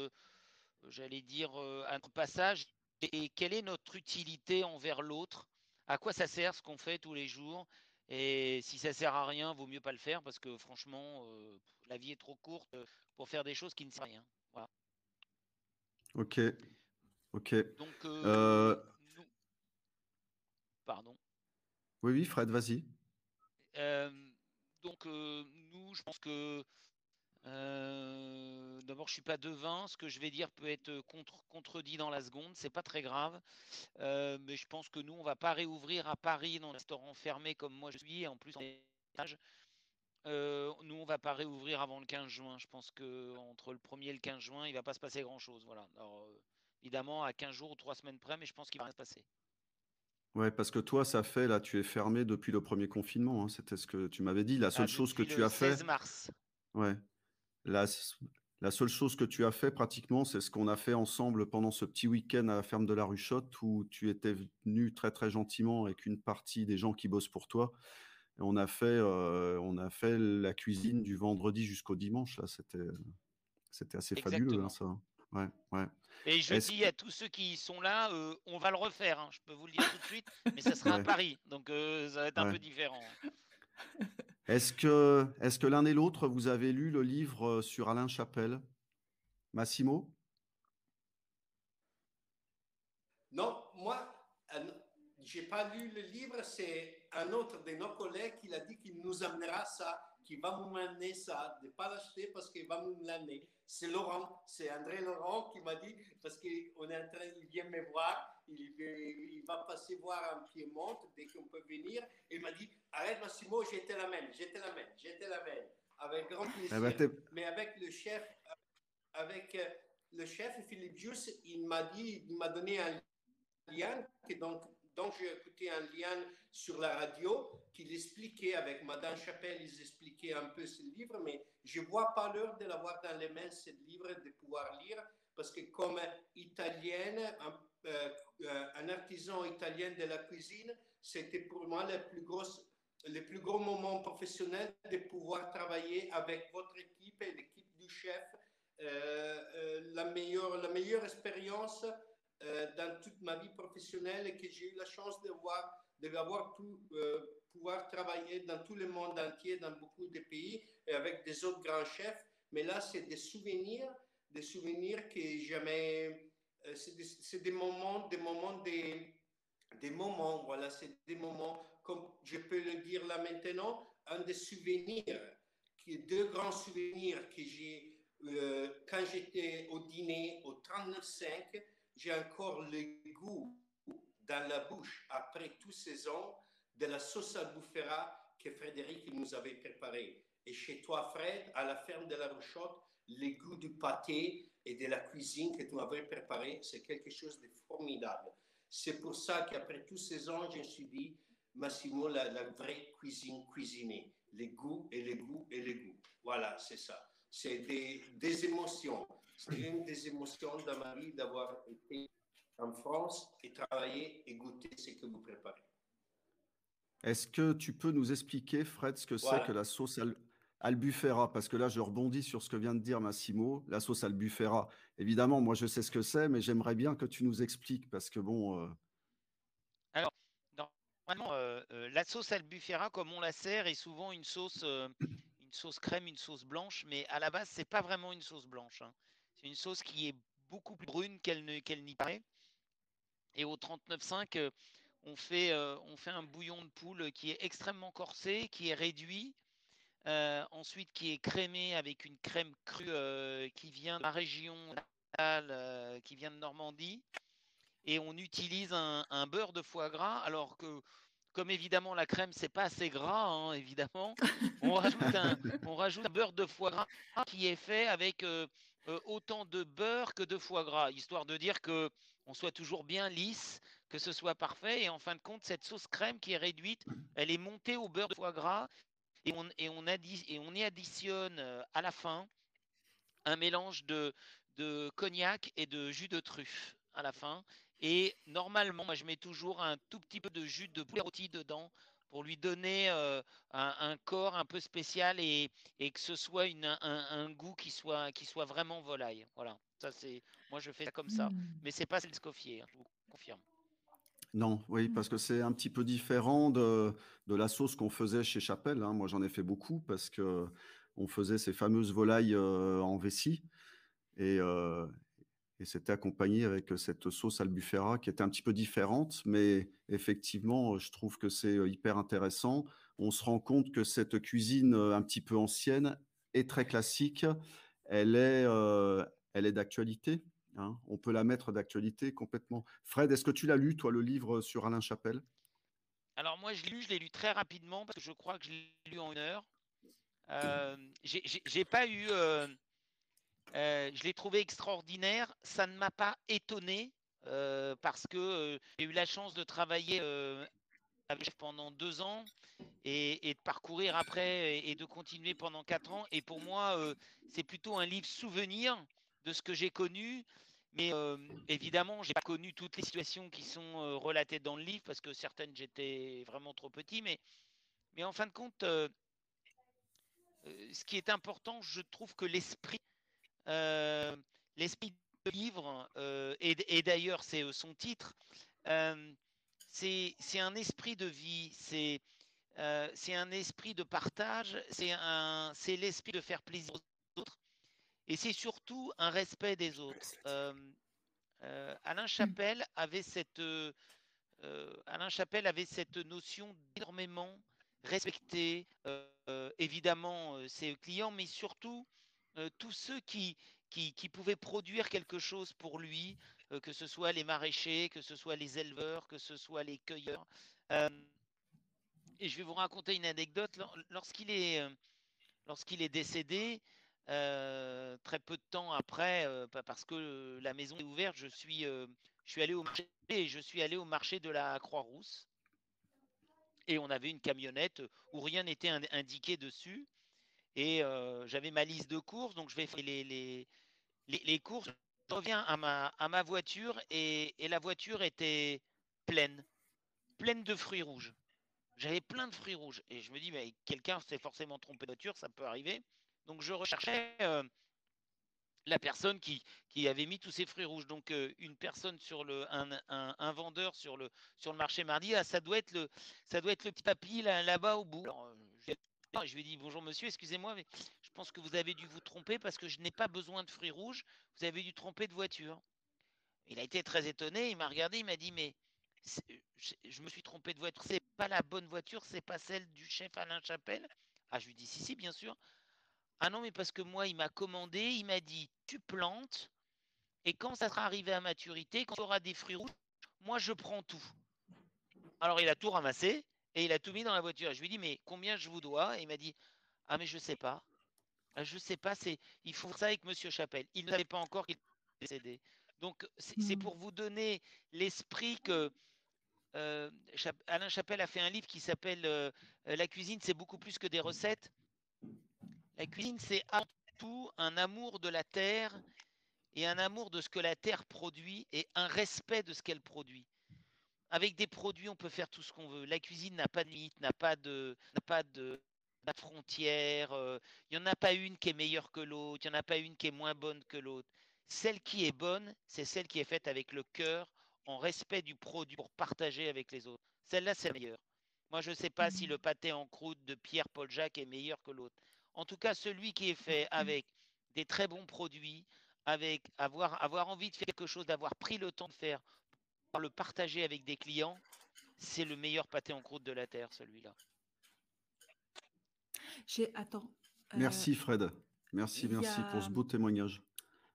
[0.90, 1.56] j'allais dire,
[1.88, 2.68] à notre passage
[3.02, 5.48] et quelle est notre utilité envers l'autre
[5.88, 7.68] À quoi ça sert ce qu'on fait tous les jours
[8.10, 11.26] Et si ça sert à rien, vaut mieux pas le faire parce que franchement,
[11.88, 12.76] la vie est trop courte
[13.16, 14.26] pour faire des choses qui ne servent à rien.
[14.54, 14.70] Voilà.
[16.16, 16.40] Ok.
[17.34, 17.56] Ok.
[17.78, 18.76] Donc, nous...
[20.86, 21.18] pardon.
[22.04, 22.84] Oui, oui, Fred, vas-y.
[24.84, 26.64] Donc, nous, je pense que
[27.44, 29.88] D'abord, je suis pas devin.
[29.88, 32.52] Ce que je vais dire peut être contre, contredit dans la seconde.
[32.56, 33.40] C'est pas très grave.
[34.00, 37.56] mais je pense que nous, on va pas réouvrir à Paris dans un restaurant fermé
[37.56, 38.22] comme moi je suis.
[38.22, 38.56] Et en plus,
[40.28, 42.58] euh, nous, on va pas réouvrir avant le 15 juin.
[42.58, 45.22] Je pense que entre le 1er et le 15 juin, il va pas se passer
[45.24, 45.64] grand-chose.
[45.66, 45.88] Voilà.
[45.96, 46.28] Alors,
[46.82, 48.98] évidemment, à 15 jours ou 3 semaines près, mais je pense qu'il va rien se
[48.98, 49.24] passer.
[50.34, 53.44] Ouais, parce que toi, ça fait, là, tu es fermé depuis le premier confinement.
[53.44, 53.50] Hein.
[53.50, 54.58] C'était ce que tu m'avais dit.
[54.58, 55.72] La seule ah, chose que tu as fait.
[55.72, 56.32] 16 mars.
[56.74, 56.96] Ouais.
[57.66, 57.86] La,
[58.62, 61.70] la, seule chose que tu as fait pratiquement, c'est ce qu'on a fait ensemble pendant
[61.70, 64.36] ce petit week-end à la ferme de la Ruchotte où tu étais
[64.66, 67.74] venu très très gentiment avec une partie des gens qui bossent pour toi.
[68.40, 72.38] Et on a fait, euh, on a fait la cuisine du vendredi jusqu'au dimanche.
[72.38, 72.80] Là, c'était,
[73.70, 74.86] c'était assez fabuleux, hein, ça.
[75.34, 75.86] Ouais, ouais.
[76.26, 79.20] Et je dis à tous ceux qui sont là, euh, on va le refaire.
[79.20, 81.70] Hein, je peux vous le dire tout de suite, mais ça sera à Paris, donc
[81.70, 83.02] euh, ça va être un peu différent.
[84.48, 88.08] Est-ce que, est que l'un et l'autre, vous avez lu le livre euh, sur Alain
[88.08, 88.62] Chapelle
[89.54, 90.14] Massimo?
[93.32, 94.14] Non, moi,
[95.24, 96.44] je n'ai pas lu le livre.
[96.44, 100.58] C'est un autre de nos collègues qui a dit qu'il nous amènera ça, qu'il va
[100.58, 103.48] nous amener ça, de ne pas l'acheter parce qu'il va nous l'amener.
[103.66, 107.70] C'est Laurent, c'est André Laurent qui m'a dit, parce qu'on est en train, il vient
[107.70, 112.04] me voir, il, va passer voir un Piémont dès qu'on peut venir.
[112.30, 115.64] Et il m'a dit Arrête, Massimo, j'étais la même, j'étais la même, j'étais la même.
[116.00, 116.72] Avec grand plaisir.
[116.76, 118.24] Eh ben, Mais avec le chef,
[119.14, 119.70] avec euh,
[120.14, 123.00] le chef Philippe Jus, il m'a dit, il m'a donné un
[123.68, 124.06] lien,
[124.40, 124.64] donc,
[124.96, 130.34] donc j'ai écouté un lien sur la radio qu'il expliquait avec Madame Chapelle, ils expliquaient
[130.34, 133.50] un peu ce livre, mais je ne vois pas l'heure de l'avoir dans les mains,
[133.50, 135.02] ce livre, de pouvoir lire,
[135.36, 136.00] parce que comme
[136.36, 138.10] italienne, un euh,
[138.42, 142.44] euh, un artisan italien de la cuisine, c'était pour moi le plus gros,
[143.06, 148.24] le plus gros moment professionnel de pouvoir travailler avec votre équipe et l'équipe du chef.
[148.80, 151.86] Euh, la, meilleure, la meilleure expérience
[152.78, 156.80] dans toute ma vie professionnelle et que j'ai eu la chance de voir, d'avoir tout,
[157.52, 161.62] pouvoir travailler dans tout le monde entier, dans beaucoup de pays, et avec des autres
[161.62, 162.26] grands chefs.
[162.52, 163.94] Mais là, c'est des souvenirs,
[164.32, 166.32] des souvenirs que jamais
[166.68, 169.16] euh, c'est des, moments, des moments, des,
[169.82, 174.34] des moments, voilà, c'est des moments, comme je peux le dire là maintenant, un des
[174.34, 175.20] souvenirs,
[176.08, 181.64] deux grands souvenirs que j'ai euh, quand j'étais au dîner au 39.5,
[181.96, 183.60] j'ai encore le goût
[184.28, 186.38] dans la bouche après tous ces ans
[186.78, 190.24] de la sauce albufera que Frédéric nous avait préparée.
[190.46, 194.76] Et chez toi, Fred, à la ferme de la Rochotte, le goût du pâté et
[194.76, 198.32] de la cuisine que tu m'avais préparée, c'est quelque chose de formidable.
[198.70, 201.18] C'est pour ça qu'après tous ces ans, je me suis dit,
[201.56, 206.00] Massimo, la, vraie cuisine cuisinée, les goûts et les goûts et les goûts.
[206.24, 207.04] Voilà, c'est ça.
[207.30, 209.08] C'est des, des émotions.
[209.36, 212.10] C'est une des émotions dans ma vie d'avoir été
[212.62, 215.62] en France et travailler et goûter ce que vous préparez.
[217.04, 220.00] Est-ce que tu peux nous expliquer, Fred, ce que c'est que la sauce
[220.60, 224.04] Albufera, parce que là, je rebondis sur ce que vient de dire Massimo, la sauce
[224.04, 224.70] Albufera.
[225.00, 228.12] Évidemment, moi, je sais ce que c'est, mais j'aimerais bien que tu nous expliques, parce
[228.12, 228.64] que bon.
[228.64, 228.70] Euh,
[229.94, 230.14] Alors,
[230.56, 235.52] normalement, euh, euh, la sauce Albufera, comme on la sert, est souvent une sauce, une
[235.52, 238.84] sauce crème, une sauce blanche, mais à la base, c'est pas vraiment une sauce blanche.
[238.84, 238.94] Hein.
[239.38, 240.16] C'est une sauce qui est
[240.52, 241.44] beaucoup plus brune qu'elle
[241.84, 242.22] n'y paraît.
[243.36, 244.52] Et au 39,5,
[245.04, 249.34] on fait, on fait un bouillon de poule qui est extrêmement corsé, qui est réduit
[250.08, 254.56] euh, ensuite, qui est crémé avec une crème crue euh, qui vient de la région
[255.20, 257.04] euh, qui vient de Normandie.
[257.86, 260.82] Et on utilise un, beurre de foie gras, alors que,
[261.34, 264.16] comme évidemment la crème, c'est pas assez gras, hein, évidemment,
[264.62, 266.88] on rajoute, un, on rajoute, un, beurre de foie gras
[267.26, 268.26] qui est fait avec
[269.06, 271.90] autant de beurre que de foie gras, histoire de dire que
[272.26, 274.84] on soit toujours bien lisse, que ce soit parfait.
[274.84, 277.90] Et en fin de compte, cette sauce crème qui est réduite, elle est montée au
[277.90, 278.70] beurre de foie gras
[279.26, 282.28] et on, et on, et on y additionne euh, à la fin
[283.26, 284.14] un mélange de,
[284.58, 287.44] de cognac et de jus de truffe à la fin.
[287.82, 291.30] Et normalement, moi, je mets toujours un tout petit peu de jus de poulet rôti
[291.30, 291.72] dedans
[292.10, 296.66] pour lui donner euh, un, corps un peu spécial et, et que ce soit une,
[296.66, 296.78] un,
[297.10, 299.26] un, goût qui soit, qui soit vraiment volaille.
[299.36, 299.58] Voilà.
[299.82, 301.38] Ça, c'est moi, je fais ça comme ça, Mmh.
[301.64, 303.40] mais c'est pas celle Escoffier, hein, je vous confirme.
[304.34, 304.94] Non, oui, Mmh.
[304.94, 306.94] parce que c'est un petit peu différent de,
[307.26, 308.84] de la sauce qu'on faisait chez Chapelle.
[308.84, 308.94] hein.
[308.94, 310.46] Moi, j'en ai fait beaucoup parce que
[310.98, 313.44] on faisait ces fameuses volailles euh, en vessie
[314.18, 314.86] et, euh,
[315.60, 320.78] et c'était accompagné avec cette sauce albufera qui était un petit peu différente, mais effectivement,
[320.78, 322.66] je trouve que c'est euh, hyper intéressant.
[323.00, 325.98] On se rend compte que cette cuisine un petit peu ancienne
[326.36, 327.26] est très classique.
[327.86, 330.24] Elle est, euh, elle est d'actualité.
[330.58, 330.80] hein.
[330.88, 332.66] On peut la mettre d'actualité complètement.
[332.86, 335.22] Fred, est-ce que tu l'as lu, toi, le livre sur Alain Chapelle
[336.16, 338.46] Alors moi, je l'ai lu, je l'ai lu très rapidement parce que je crois que
[338.46, 339.44] je l'ai lu en une heure.
[340.30, 342.48] Euh, j'ai- pas eu, euh,
[343.56, 345.34] euh, je l'ai trouvé extraordinaire.
[345.44, 346.94] Ça ne m'a pas étonné
[347.28, 350.46] euh, parce que euh, j'ai eu la chance de travailler euh,
[351.38, 352.24] pendant deux ans
[352.84, 356.06] et, de parcourir après et, de continuer pendant quatre ans.
[356.12, 356.96] Et pour moi, euh,
[357.30, 358.82] c'est plutôt un livre souvenir
[359.26, 360.26] de ce que j'ai connu.
[360.74, 361.18] Mais euh,
[361.50, 365.02] évidemment, j'ai pas connu toutes les situations qui sont euh, relatées dans le livre parce
[365.02, 367.02] que certaines j'étais vraiment trop petit.
[367.02, 367.20] Mais,
[368.04, 368.88] en fin de compte, euh,
[370.72, 372.80] ce qui est important, je trouve que l'esprit,
[374.56, 374.94] l'esprit
[375.26, 375.90] de livre,
[376.40, 378.16] et, et d'ailleurs c'est son titre,
[379.70, 382.02] c'est un esprit de vie, c'est
[382.58, 386.74] un esprit de partage, c'est l'esprit de faire plaisir
[388.12, 390.16] et c'est surtout un respect des autres.
[390.28, 390.54] Euh,
[391.44, 393.72] euh, Alain Chapelle avait cette euh,
[394.44, 397.42] euh, Alain Chapelle avait cette notion d'énormément
[397.86, 398.68] respecter
[399.60, 401.88] évidemment ses clients, mais surtout
[402.58, 403.38] tous ceux qui,
[403.70, 406.18] qui, qui pouvaient produire quelque chose pour lui,
[406.62, 410.28] que ce soit les maraîchers, que ce soit les éleveurs, que ce soit les cueilleurs.
[412.20, 413.56] Et je vais vous raconter une anecdote.
[413.58, 414.62] Lors- Lorsqu'il est,
[415.48, 416.62] lorsqu'il est décédé,
[417.08, 421.28] très peu de temps après, euh, pa- parce que euh, la maison est ouverte, je
[421.28, 421.88] suis, euh,
[422.38, 422.54] allé
[423.76, 425.28] au marché de la Croix-Rousse.
[426.68, 427.82] Et on avait une camionnette
[428.14, 429.88] où rien n'était in- indiqué dessus.
[430.56, 433.48] Et euh, j'avais ma liste de courses, donc je vais faire les,
[434.40, 434.70] courses.
[435.10, 438.62] Je reviens à ma, à ma voiture et, et la voiture était
[439.06, 439.44] pleine,
[440.18, 441.14] pleine de fruits rouges.
[441.78, 442.82] J'avais plein de fruits rouges.
[442.90, 445.84] Et je me dis, mais quelqu'un s'est forcément trompé de voiture, ça peut arriver.
[446.28, 447.44] Donc je recherchais euh,
[448.66, 449.44] la personne qui,
[449.88, 450.88] avait mis tous ces fruits rouges.
[450.88, 455.16] Donc euh, une personne sur le, un, un, vendeur sur le, sur le marché mardi,
[455.16, 455.88] ah, ça doit être le,
[456.30, 458.04] petit papy là, là-bas au bout.
[458.04, 458.36] Alors, euh,
[459.26, 460.66] je, lui ai- dit bonjour monsieur, excusez-moi, mais
[461.02, 463.50] je pense que vous avez dû vous tromper parce que je n'ai pas besoin de
[463.50, 464.06] fruits rouges.
[464.38, 465.60] Vous avez dû tromper de voiture.
[466.48, 467.50] Il a été très étonné.
[467.50, 468.56] Il m'a regardé, il m'a dit mais
[469.84, 470.84] je me suis trompé de voiture.
[470.86, 473.88] C'est pas la bonne voiture, c'est pas celle du chef Alain Chapelle.
[474.32, 475.36] Ah, je lui dis si si bien sûr.
[476.22, 479.52] Ah non, mais parce que moi, il m'a commandé, il m'a dit tu plantes,
[480.26, 482.70] et quand ça sera arrivé à maturité, quand tu auras des fruits rouges,
[483.22, 484.04] moi je prends tout.
[485.20, 486.24] Alors il a tout ramassé
[486.56, 487.54] et il a tout mis dans la voiture.
[487.54, 489.00] Je lui ai dit mais combien je vous dois?
[489.00, 489.36] Et il m'a dit
[489.88, 490.64] ah mais je sais pas.
[491.36, 493.66] Ah, Je sais pas, c'est il faut voir ça avec Monsieur Chapelle.
[493.74, 494.64] Il ne savait pas encore qu'il était
[495.02, 495.42] décédé.
[495.82, 496.60] Donc c'est c'est Mm.
[496.60, 498.72] pour vous donner l'esprit que
[499.56, 499.90] euh,
[500.48, 502.32] Alain Chapelle a fait un livre qui s'appelle euh,
[502.66, 504.52] La cuisine, c'est beaucoup plus que des recettes.
[505.78, 506.66] La cuisine, c'est avant
[506.98, 508.74] tout un amour de la terre
[509.56, 512.82] et un amour de ce que la terre produit et un respect de ce qu'elle
[512.82, 513.26] produit.
[514.12, 515.86] Avec des produits, on peut faire tout ce qu'on veut.
[515.86, 518.62] La cuisine n'a pas de limite, n'a pas de, n'a pas de,
[519.18, 520.12] frontières.
[520.14, 522.46] euh, Il n'y en a pas une qui est meilleure que l'autre.
[522.46, 524.08] Il n'y en a pas une qui est moins bonne que l'autre.
[524.50, 527.28] Celle qui est bonne, c'est celle qui est faite avec le cœur,
[527.66, 530.04] en respect du produit pour partager avec les autres.
[530.30, 531.00] Celle-là, c'est la meilleure.
[531.52, 532.30] Moi, je ne sais pas si Mm.
[532.30, 534.96] le pâté en croûte de Pierre Paul Jacques est meilleur que l'autre.
[535.36, 537.06] En tout cas, celui qui est fait avec
[537.56, 538.66] des très bons produits,
[539.06, 542.20] avec avoir, avoir envie de faire quelque chose, d'avoir pris le temps de faire,
[542.92, 544.38] pour le partager avec des clients,
[545.00, 547.14] c'est le meilleur pâté en croûte de la terre, celui-là.
[549.48, 550.04] J'ai attends.
[550.54, 551.32] euh, Merci Fred.
[551.74, 553.42] Merci, merci pour ce beau témoignage.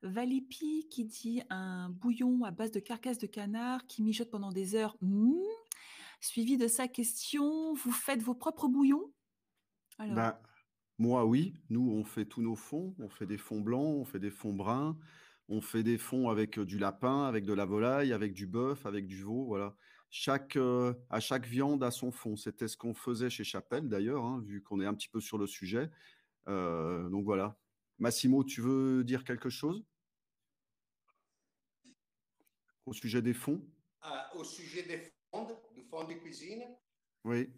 [0.03, 4.75] Valipi qui dit un bouillon à base de carcasse de canard qui mijote pendant des
[4.75, 4.97] heures.
[5.03, 5.35] Hmm.
[6.21, 9.13] Suivi de sa question, vous faites vos propres bouillons?
[9.99, 10.43] Alors, Bah,
[10.99, 11.55] moi, oui.
[11.71, 12.95] Nous, on fait tous nos fonds.
[12.99, 14.99] On fait des fonds blancs, on fait des fonds bruns,
[15.49, 18.87] on fait des fonds avec euh, du lapin, avec de la volaille, avec du bœuf,
[18.87, 19.45] avec du veau.
[19.47, 19.77] Voilà.
[20.11, 22.37] Chaque, euh, à chaque viande a son fond.
[22.37, 25.37] C'était ce qu'on faisait chez Chapelle, d'ailleurs, hein, vu qu'on est un petit peu sur
[25.37, 25.91] le sujet.
[26.49, 27.59] Euh, donc voilà.
[27.99, 29.85] Massimo, tu veux dire quelque chose?
[32.87, 33.61] Au sujet des fonds?
[34.01, 36.63] Ah, au sujet des fonds, du fond de cuisine,
[37.25, 37.51] Oui.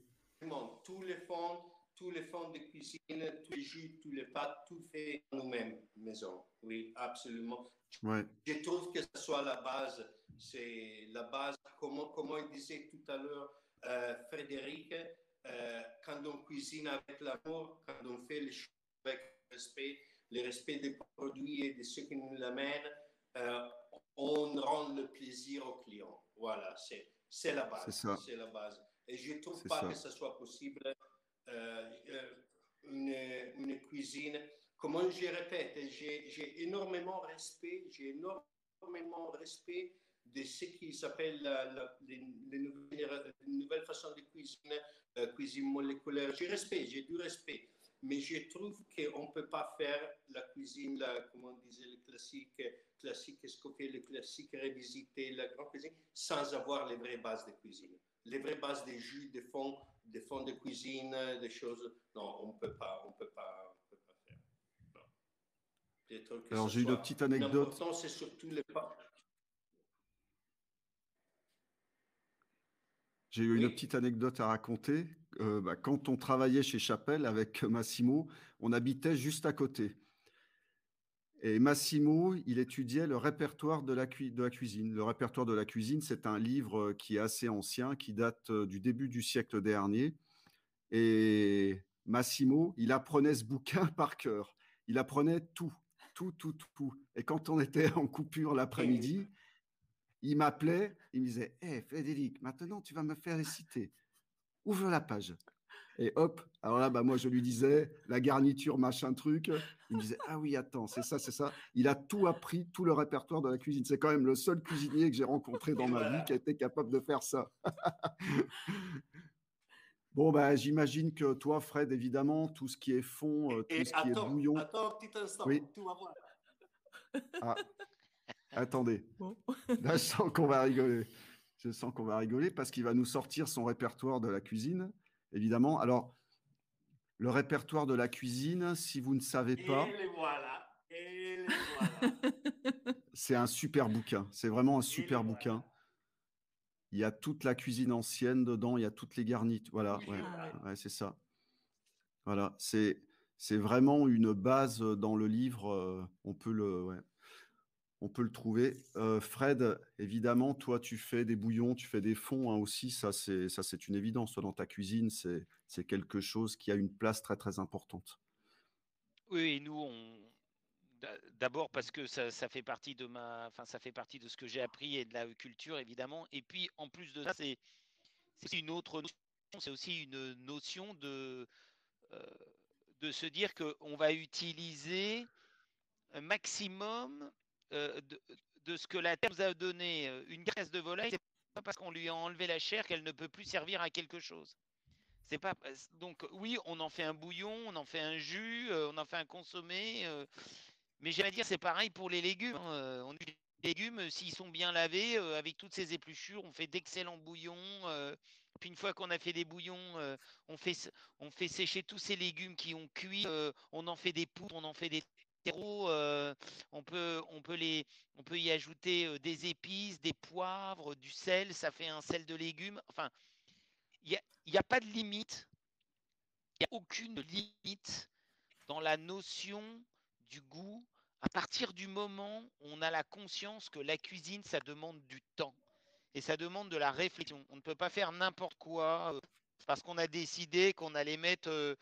[0.84, 1.60] tous les fonds,
[1.98, 6.44] tous les fonds de cuisine, tous les jus, tous les pâtes, tout fait nous-mêmes, maison.
[6.62, 7.70] Oui, absolument.
[8.02, 8.24] Ouais.
[8.46, 10.06] Je trouve que ce soit la base.
[10.38, 13.52] C'est la base, comment, comment il disait tout à l'heure
[13.86, 14.94] euh, Frédéric,
[15.46, 18.72] euh, quand on cuisine avec l'amour, quand on fait les choses
[19.04, 19.98] avec respect,
[20.30, 22.92] le respect des produits et de ceux qui nous l'amènent,
[23.36, 23.68] euh,
[24.16, 26.22] on rend le plaisir au client.
[26.36, 28.04] Voilà, c'est, la base.
[28.24, 28.80] C'est, la base.
[29.08, 30.80] Et je ne trouve pas que ce soit possible
[32.84, 33.14] une,
[33.58, 34.38] une, cuisine.
[34.76, 41.40] Comme je répète, j'ai, énormément respect, j'ai énormément respect de ce qui s'appelle
[42.06, 44.72] les, nouvelles, nouvelles, façons de cuisine,
[45.34, 46.34] cuisine moléculaire.
[46.34, 47.68] J'ai respect, j'ai du respect
[48.02, 51.96] mais je trouve qu'on ne peut pas faire la cuisine, la, comment on disait, le
[52.06, 52.62] classique,
[53.00, 53.40] classique,
[53.76, 57.98] fait, le classique révisité, la grande cuisine, sans avoir les vraies bases de cuisine.
[58.24, 59.78] Les vraies bases des jus, des fonds,
[60.08, 61.92] des fonds de cuisine, des choses.
[62.14, 64.38] Non, on ne peut pas, on peut pas, on peut pas faire.
[66.50, 67.52] Alors j'ai une petite anecdote.
[67.52, 68.96] L'important, c'est surtout les pas.
[73.30, 75.06] J'ai eu une petite anecdote à raconter.
[75.40, 78.26] Euh, bah, quand on travaillait chez Chapelle avec Massimo,
[78.58, 79.96] on habitait juste à côté.
[81.40, 84.92] Et Massimo, il étudiait le répertoire de la, de la cuisine.
[84.92, 88.66] Le répertoire de la cuisine, c'est un livre qui est assez ancien, qui date euh,
[88.66, 90.16] du début du siècle dernier.
[90.90, 94.54] Et Massimo, il apprenait ce bouquin par cœur.
[94.88, 95.72] Il apprenait tout,
[96.14, 96.94] tout, tout, tout.
[97.14, 99.28] Et quand on était en coupure l'après-midi,
[100.22, 103.92] il m'appelait, il me disait Hé hey, Frédéric, maintenant tu vas me faire réciter.
[104.64, 105.36] Ouvre la page.
[105.98, 109.50] Et hop, alors là, bah, moi je lui disais la garniture, machin truc.
[109.90, 111.52] Il me disait Ah oui, attends, c'est ça, c'est ça.
[111.74, 113.84] Il a tout appris, tout le répertoire de la cuisine.
[113.84, 116.56] C'est quand même le seul cuisinier que j'ai rencontré dans ma vie qui a été
[116.56, 117.50] capable de faire ça.
[120.14, 124.02] Bon, bah, j'imagine que toi, Fred, évidemment, tout ce qui est fond, euh, tout ce
[124.02, 124.56] qui est bouillon.
[124.56, 125.62] Attends un petit instant, oui.
[125.76, 125.96] voir.
[127.40, 127.54] Ah,
[128.50, 129.04] Attendez.
[129.82, 131.06] Là, je sens qu'on va rigoler.
[131.58, 134.90] Je sens qu'on va rigoler parce qu'il va nous sortir son répertoire de la cuisine,
[135.32, 135.80] évidemment.
[135.80, 136.14] Alors,
[137.18, 139.86] le répertoire de la cuisine, si vous ne savez pas.
[139.86, 140.76] Et les voilà.
[140.90, 142.14] Et les voilà.
[143.12, 144.26] c'est un super bouquin.
[144.30, 145.64] C'est vraiment un super bouquin.
[146.92, 149.72] Il y a toute la cuisine ancienne dedans, il y a toutes les garnitures.
[149.72, 151.18] Voilà, ouais, c'est ça.
[152.24, 153.02] Voilà, c'est
[153.36, 155.70] c'est vraiment une base dans le livre.
[155.70, 156.98] Euh, on peut le, ouais
[158.00, 158.82] on peut le trouver.
[158.96, 162.90] Euh, Fred, évidemment, toi, tu fais des bouillons, tu fais des fonds hein, aussi.
[162.90, 164.34] Ça, c'est une évidence.
[164.36, 168.20] dans ta cuisine, c'est quelque chose qui a une place très très importante.
[169.30, 170.30] Oui, nous, on...
[171.38, 174.46] d'abord parce que ça, fait partie de ma, enfin, ça fait partie de ce que
[174.46, 176.26] j'ai appris et de la culture, évidemment.
[176.32, 177.58] Et puis, en plus de ça, c'est
[178.52, 179.02] une autre.
[179.58, 181.48] C'est aussi une notion de
[182.12, 182.22] euh,
[183.00, 185.26] de se dire qu'on va utiliser
[186.12, 187.30] un maximum
[187.72, 188.00] euh,
[188.64, 191.20] de, ce que la terre nous a donné euh, une graisse de volaille, c'est
[191.54, 194.18] pas parce qu'on lui a enlevé la chair qu'elle ne peut plus servir à quelque
[194.18, 194.56] chose.
[195.26, 195.54] C'est pas
[195.94, 199.04] donc oui, on en fait un bouillon, on en fait un jus, euh, on en
[199.04, 200.06] fait un consommé,
[201.00, 202.56] mais j'allais dire c'est pareil pour les légumes.
[202.56, 207.56] Hein, les légumes s'ils sont bien lavés avec toutes ces épluchures, on fait d'excellents bouillons.
[208.60, 212.16] puis une fois qu'on a fait des bouillons, on fait on fait sécher tous ces
[212.16, 213.26] légumes qui ont cuit,
[213.72, 215.02] on en fait des poudres, on en fait des
[215.56, 216.34] euh,
[216.72, 217.22] on, peut,
[218.32, 222.80] y ajouter euh, des épices, des poivres, du sel, ça fait un sel de légumes.
[222.88, 223.10] Enfin,
[224.04, 225.48] il n'y a, a pas de limite,
[226.54, 228.10] il n'y a aucune limite
[228.66, 229.62] dans la notion
[230.30, 230.84] du goût
[231.20, 235.20] à partir du moment où on a la conscience que la cuisine, ça demande du
[235.36, 235.54] temps
[236.14, 237.44] et ça demande de la réflexion.
[237.50, 239.20] On ne peut pas faire n'importe quoi euh,
[239.66, 241.74] parce qu'on a décidé qu'on allait mettre euh,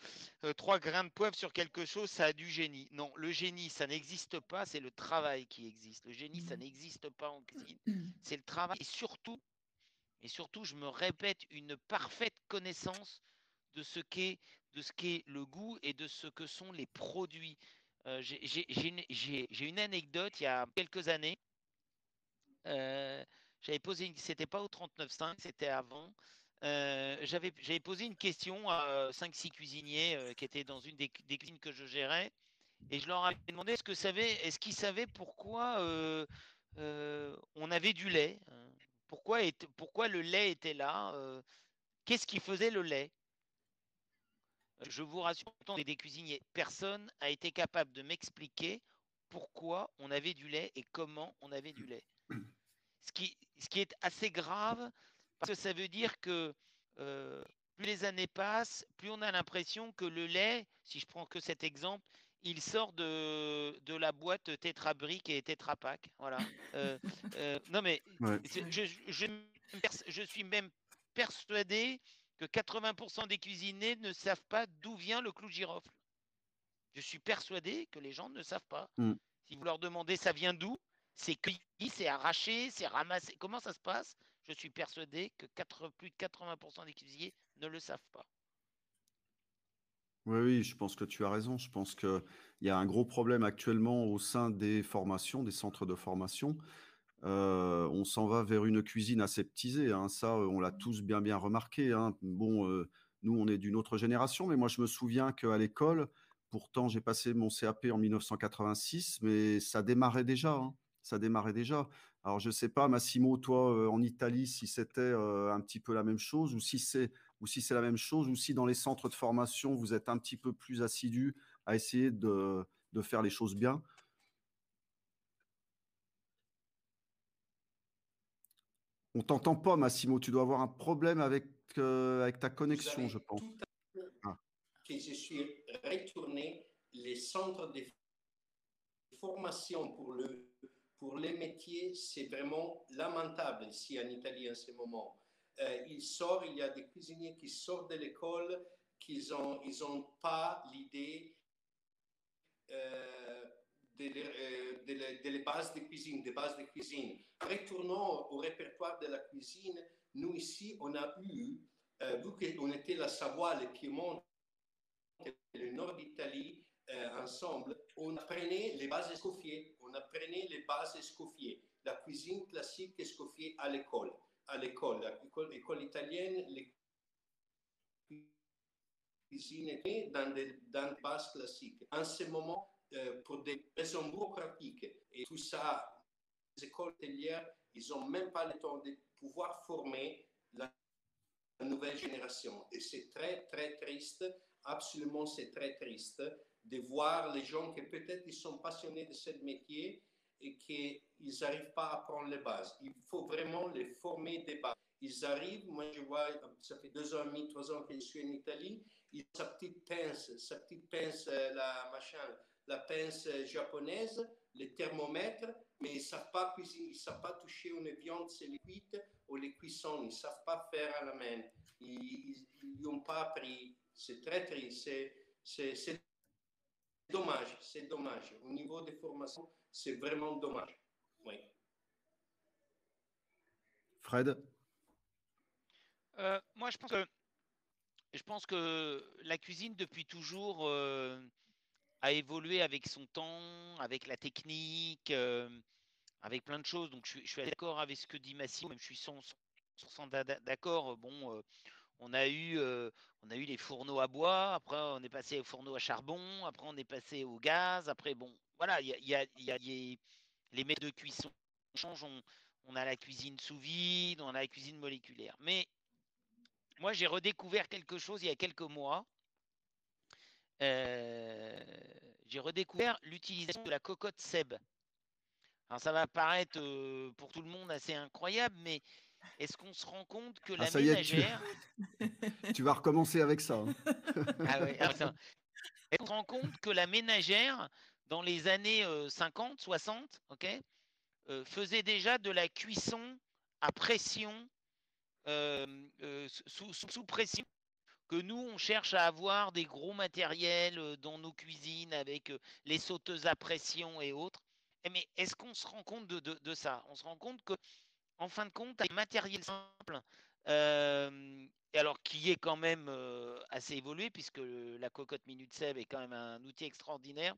[0.44, 2.88] euh, trois grains de poivre sur quelque chose, ça a du génie.
[2.92, 6.04] Non, le génie, ça n'existe pas, c'est le travail qui existe.
[6.04, 6.60] Le génie, ça mmh.
[6.60, 7.78] n'existe pas en cuisine.
[7.86, 8.10] Mmh.
[8.22, 8.76] C'est le travail.
[8.80, 9.40] Et surtout,
[10.22, 13.22] et surtout, je me répète, une parfaite connaissance
[13.74, 14.38] de ce qu'est
[15.26, 17.56] le goût et de ce que sont les produits.
[18.06, 21.38] Euh, j'ai une anecdote il y a quelques années.
[22.64, 26.14] J'avais posé, c'était pas au 39.5, c'était avant.
[26.66, 31.60] Euh, j'avais posé une question à 5-6 cuisiniers euh, qui étaient dans une des, cuisines
[31.60, 32.32] que je gérais
[32.90, 36.26] et je leur avais demandé est-ce que est-ce qu'ils savaient pourquoi euh,
[37.54, 38.68] on avait du lait hein?
[39.06, 41.14] pourquoi, le lait était là
[42.04, 43.12] qu'est-ce qui faisait le lait?
[44.88, 48.82] Je vous rassure, des cuisiniers, personne n'a été capable de m'expliquer
[49.30, 52.04] pourquoi on avait du lait et comment on avait du lait.
[53.04, 54.90] Ce qui est assez grave,
[55.38, 56.54] parce que ça veut dire que
[56.98, 57.42] euh,
[57.76, 61.40] plus les années passent, plus on a l'impression que le lait, si je prends que
[61.40, 62.04] cet exemple,
[62.42, 66.08] il sort de, de la boîte Tetra Brick et Tetra Pak.
[66.18, 66.38] Voilà.
[66.74, 66.98] Euh,
[67.36, 69.28] euh, non, mais je, je,
[70.08, 70.70] je, suis même
[71.14, 72.00] persuadé
[72.38, 75.90] que 80% des cuisiniers ne savent pas d'où vient le clou de girofle.
[76.94, 78.88] Je suis persuadé que les gens ne savent pas.
[78.96, 79.14] Mm.
[79.48, 80.78] Si vous leur demandez ça vient d'où,
[81.14, 83.34] c'est cueilli, c'est arraché, c'est ramassé.
[83.38, 84.16] Comment ça se passe?
[84.48, 85.46] Je suis persuadé que
[85.98, 88.26] plus de 80% des cuisiniers ne le savent pas.
[90.26, 91.56] Oui, oui, je pense que tu as raison.
[91.56, 92.22] Je pense qu'il
[92.60, 96.56] y a un gros problème actuellement au sein des formations, des centres de formation.
[97.24, 99.92] Euh, on s'en va vers une cuisine aseptisée.
[99.92, 100.08] Hein.
[100.08, 101.92] Ça, on l'a tous bien, bien remarqué.
[101.92, 102.16] Hein.
[102.22, 102.88] Bon, euh,
[103.22, 106.08] nous, on est d'une autre génération, mais moi, je me souviens qu'à l'école,
[106.50, 110.54] pourtant, j'ai passé mon CAP en 1986, mais ça démarrait déjà.
[110.54, 110.74] Hein.
[111.02, 111.88] Ça démarrait déjà.
[112.26, 115.94] Alors, je ne sais pas, Massimo, toi, euh, en Italie, si c'était un petit peu
[115.94, 118.66] la même chose ou si c'est ou si c'est la même chose, ou si dans
[118.66, 121.36] les centres de formation, vous êtes un petit peu plus assidu
[121.66, 122.66] à essayer de,
[123.02, 123.80] faire les choses bien?
[129.14, 130.18] On t'entend pas, Massimo.
[130.18, 131.46] Tu dois avoir un problème avec,
[131.78, 133.40] euh, avec ta connexion, je pense.
[134.24, 134.36] Ah.
[134.84, 135.46] Que je suis
[135.84, 137.82] retourné les centres de
[139.20, 140.50] formation pour, le,
[140.98, 145.20] pour les métiers, c'est vraiment lamentable ici en Italie en ce moment.
[145.60, 148.66] Euh, il sort, il y a des cuisiniers qui sortent de l'école,
[148.98, 151.36] qu'ils n'ont pas l'idée
[152.70, 153.44] euh,
[153.94, 157.18] des de, de, bases de cuisine, des bases de cuisine.
[157.40, 159.80] Retournons au répertoire de la cuisine.
[160.14, 161.58] Nous ici, on a eu,
[162.02, 164.22] euh, vu qu'on était la Savoie, le Piémont
[165.54, 166.62] le nord d'Italie
[167.18, 170.96] ensemble, on apprenait les bases escoffier, on apprenait les bases
[171.84, 174.12] la cuisine classique escoffier à l'école.
[174.48, 175.00] À l'école,
[175.50, 176.72] l'école italienne, les
[179.28, 179.80] cuisines
[180.12, 181.82] dans des, dans des bases classiques.
[181.90, 185.84] En ce moment, euh, pour des raisons bureaucratiques et tout ça,
[186.56, 190.72] les écoles hôtelières, ils n'ont même pas le temps de pouvoir former la
[191.60, 192.66] nouvelle génération.
[192.70, 194.24] Et c'est très, très triste,
[194.64, 196.22] absolument c'est très triste
[196.70, 200.02] de voir les gens qui peut-être ils sont passionnés de ce métier
[200.40, 201.00] et qu'ils
[201.40, 202.76] n'arrivent pas à prendre les bases.
[202.82, 204.74] Il faut vraiment les former des bases.
[205.00, 206.28] Ils arrivent, moi je vois,
[206.60, 209.36] ça fait deux ans et demi, trois ans que je suis en Italie, ils ont
[209.36, 212.18] sa petite pince, sa petite pince, euh, la machin,
[212.66, 215.48] la pince japonaise, les thermomètres,
[215.80, 218.98] mais ils ne savent pas cuisiner, ils ne savent pas toucher une viande c'est cuite
[219.28, 221.42] ou les cuissons, ils ne savent pas faire à la main.
[221.80, 222.46] Ils
[222.80, 223.76] n'ont pas appris.
[223.94, 224.88] C'est très triste.
[227.10, 228.34] Dommage, c'est dommage.
[228.44, 230.78] Au niveau des formations, c'est vraiment dommage.
[231.24, 231.34] Oui.
[234.02, 234.36] Fred?
[236.18, 237.06] Euh, Moi, je pense que
[238.14, 241.20] je pense que la cuisine depuis toujours euh,
[242.00, 245.50] a évolué avec son temps, avec la technique, euh,
[246.22, 246.90] avec plein de choses.
[246.90, 250.96] Donc je, suis d'accord avec ce que dit Massimo, même je suis 100%, d'accord.
[250.96, 251.42] Bon,
[251.98, 252.58] on a eu
[253.22, 256.20] on a eu les fourneaux à bois, après on est passé aux fourneaux à charbon,
[256.44, 260.90] après on est passé au gaz, après bon, voilà, il y a, les méthodes de
[260.90, 261.30] cuisson
[261.74, 262.06] changent.
[262.68, 265.36] On, a la cuisine sous vide, on a la cuisine moléculaire.
[265.40, 265.68] Mais
[266.80, 269.06] moi, j'ai redécouvert quelque chose il y a quelques mois.
[270.62, 271.64] Euh,
[272.26, 274.54] j'ai redécouvert l'utilisation de la cocotte Seb.
[275.68, 278.82] Alors ça va paraître euh, pour tout le monde assez incroyable, mais
[279.38, 281.42] est-ce qu'on se rend compte que ah, la ménagère.
[282.54, 282.62] tu...
[282.62, 283.54] vas recommencer avec ça.
[283.54, 283.74] Hein.
[284.48, 287.68] ah Est-ce qu'on se rend compte que la ménagère
[288.08, 290.46] dans les années 50, euh, 60, ok,
[291.28, 293.18] euh, faisait déjà de la cuisson
[293.60, 294.48] à pression,
[295.28, 295.66] euh,
[296.46, 297.44] sous, pression,
[298.08, 302.32] que nous, on cherche à avoir des gros matériels dans nos cuisines avec
[302.64, 304.44] les sauteuses à pression et autres.
[304.84, 306.84] Eh, mais est-ce qu'on se rend compte de, ça?
[306.88, 307.54] On se rend compte que,
[308.18, 310.00] en fin de compte, un matériel simple,
[310.46, 312.90] et alors qui est quand même
[313.50, 314.40] assez évolué, puisque
[314.80, 317.34] la cocotte Minute Seb est quand même un outil extraordinaire,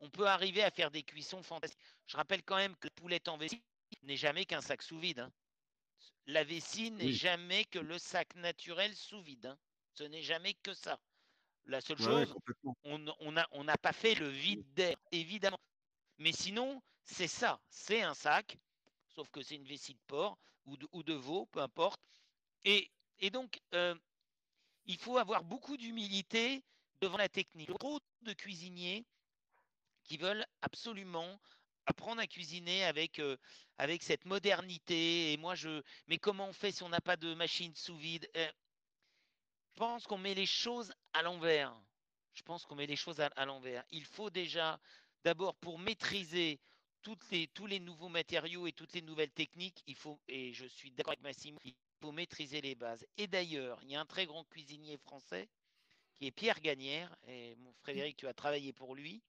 [0.00, 1.80] on peut arriver à faire des cuissons fantastiques.
[2.06, 3.62] Je rappelle quand même que la poulette en vessie
[4.02, 5.20] n'est jamais qu'un sac sous vide.
[5.20, 5.32] Hein.
[6.26, 9.46] La vessie n'est jamais que le sac naturel sous vide.
[9.46, 9.58] Hein.
[9.94, 11.00] Ce n'est jamais que ça.
[11.64, 12.34] La seule chose,
[12.84, 12.98] on
[13.32, 15.60] n'a on pas fait le vide d'air, évidemment.
[16.18, 17.60] Mais sinon, c'est ça.
[17.68, 18.56] C'est un sac,
[19.18, 22.00] sauf que c'est une vessie de porc ou de, veau, peu importe.
[22.64, 22.88] Et,
[23.32, 23.96] donc, euh,
[24.86, 26.62] il faut avoir beaucoup d'humilité
[27.00, 27.68] devant la technique.
[27.80, 29.04] Trop de cuisiniers
[30.04, 31.40] qui veulent absolument
[31.86, 33.36] apprendre à cuisiner avec, euh,
[34.00, 35.32] cette modernité.
[35.32, 35.82] Et moi, je.
[36.06, 38.30] Mais comment on fait si on n'a pas de machine sous vide?
[38.36, 38.52] Euh,
[39.74, 41.74] pense qu'on met les choses à l'envers.
[42.34, 43.82] Je pense qu'on met les choses à, l'envers.
[43.90, 44.78] Il faut déjà,
[45.24, 46.60] d'abord, pour maîtriser
[47.08, 50.66] toutes les, tous les nouveaux matériaux et toutes les nouvelles techniques, il faut, et je
[50.66, 53.06] suis d'accord avec Massimo, il faut maîtriser les bases.
[53.16, 55.48] Et d'ailleurs, il y a un très grand cuisinier français
[56.12, 59.22] qui est Pierre Gagnère, et mon Frédéric, tu as travaillé pour lui.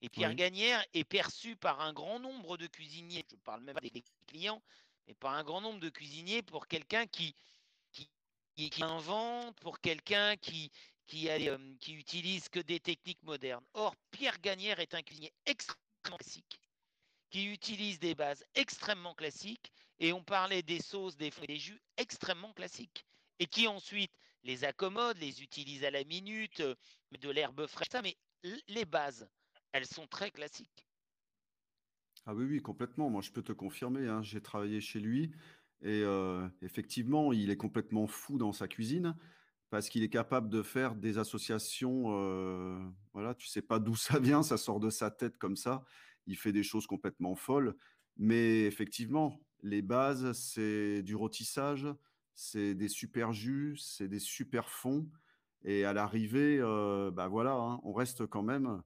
[0.00, 3.74] Et Pierre Gagnère est perçu par un grand nombre de cuisiniers, je ne parle même
[3.74, 4.62] pas des clients,
[5.06, 7.34] mais par un grand nombre de cuisiniers pour quelqu'un qui,
[7.92, 10.70] qui, invente, pour quelqu'un qui,
[11.06, 13.64] qui, euh, qui utilise que des techniques modernes.
[13.74, 16.58] Or, Pierre Gagnère est un cuisinier extrêmement classique,
[17.30, 21.80] qui utilise des bases extrêmement classiques, et on parlait des sauces, des fruits, des jus
[21.96, 23.04] extrêmement classiques,
[23.38, 24.12] et qui ensuite
[24.42, 26.74] les accommode, les utilise à la minute, euh,
[27.20, 28.16] de l'herbe fraîche, ça, mais
[28.68, 29.28] les bases,
[29.72, 30.86] elles sont très classiques.
[32.26, 33.10] Ah oui, oui, complètement.
[33.10, 35.32] Moi, je peux te confirmer, hein, j'ai travaillé chez lui.
[35.82, 36.02] Et
[36.60, 39.16] effectivement, il est complètement fou dans sa cuisine
[39.70, 42.90] parce qu'il est capable de faire des associations.
[43.14, 45.84] voilà, tu sais pas d'où ça vient, ça sort de sa tête comme ça.
[46.30, 47.74] Il fait des choses complètement folles.
[48.16, 51.88] Mais effectivement, les bases, c'est du rôtissage,
[52.36, 55.10] c'est des super jus, c'est des super fonds.
[55.64, 56.60] Et à l'arrivée,
[57.12, 58.80] bah voilà, hein, on reste quand même,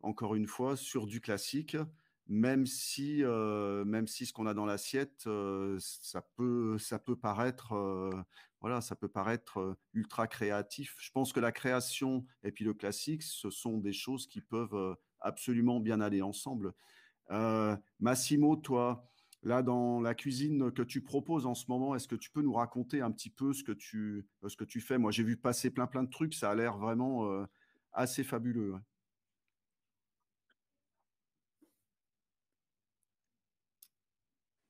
[0.00, 1.76] encore une fois, sur du classique
[2.28, 5.28] même si, même si ce qu'on a dans l'assiette,
[5.78, 7.74] ça, peut, ça peut paraître,
[8.60, 10.94] voilà, ça peut paraître ultra créatif.
[11.00, 14.96] Je pense que la création et puis le classique, ce sont des choses qui peuvent
[15.20, 16.72] absolument bien aller ensemble.
[18.00, 19.06] Massimo, toi,
[19.42, 22.54] là dans la cuisine que tu proposes en ce moment, est-ce que tu peux nous
[22.54, 24.98] raconter un petit peu ce que tu, ce que tu fais?
[24.98, 27.46] Moi, j'ai vu passer plein plein de trucs, ça a l'air vraiment
[27.92, 28.74] assez fabuleux.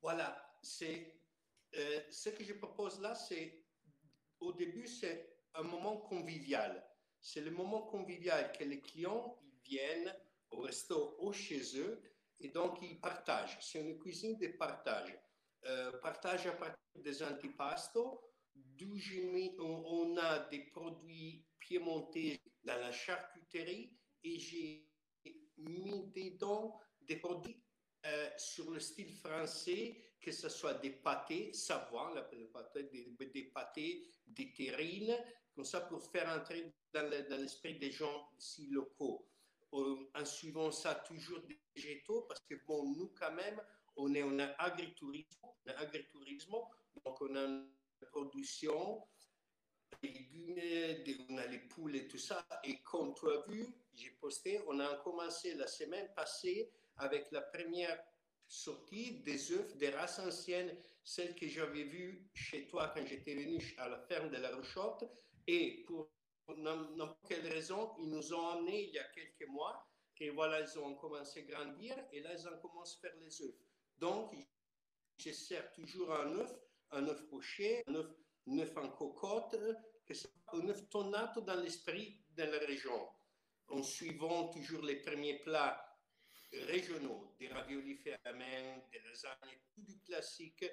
[0.01, 1.21] Voilà, c'est
[1.77, 3.63] euh, ce que je propose là, c'est
[4.41, 6.83] au début, c'est un moment convivial.
[7.21, 10.15] C'est le moment convivial que les clients viennent
[10.51, 12.03] au resto ou chez eux
[12.41, 13.59] et donc ils partagent.
[13.61, 15.19] C'est une cuisine de partage.
[15.67, 18.21] Euh, partage à partir des antipastos,
[18.55, 18.97] d'où
[19.59, 23.93] on, a des produits piémontais dans la charcuterie
[24.23, 24.89] et j'ai
[25.57, 27.61] mis dedans des produits
[28.07, 34.53] euh, sur le style français, que ce soit des pâtés, savoir, des, des pâtés, des
[34.53, 35.17] terrines,
[35.55, 39.29] comme ça pour faire entrer dans l'esprit des gens ici locaux.
[39.75, 43.61] Euh, en suivant ça toujours des végétaux, parce que bon, nous quand même,
[43.97, 46.53] on est en agritourisme, agritourisme
[47.05, 47.71] donc on a une
[48.11, 49.03] production
[50.03, 52.47] des légumes, on a les poules et tout ça.
[52.65, 57.43] Et comme tu as vu, j'ai posté, on a commencé la semaine passée avec la
[57.43, 58.03] première
[58.47, 63.59] sortie des œufs des races anciennes, celles que j'avais vues chez toi quand j'étais venu
[63.79, 65.05] à la ferme de la Rochotte.
[65.47, 66.11] Et pour
[66.57, 69.85] n'importe quelle raison, ils nous ont emmenés il y a quelques mois.
[70.21, 73.43] Et voilà, ils ont commencé à grandir et là, ils ont commencé à faire les
[73.43, 73.55] œufs.
[73.99, 74.35] Donc,
[75.17, 76.53] je sers toujours un œuf,
[76.91, 78.07] un œuf poché, un œuf,
[78.49, 79.57] œuf en cocotte,
[80.53, 83.09] un œuf tonato dans l'esprit de la région.
[83.69, 85.85] En suivant toujours les premiers plats
[86.53, 90.65] régionaux, des raviolis main, des lasagnes, tout du classique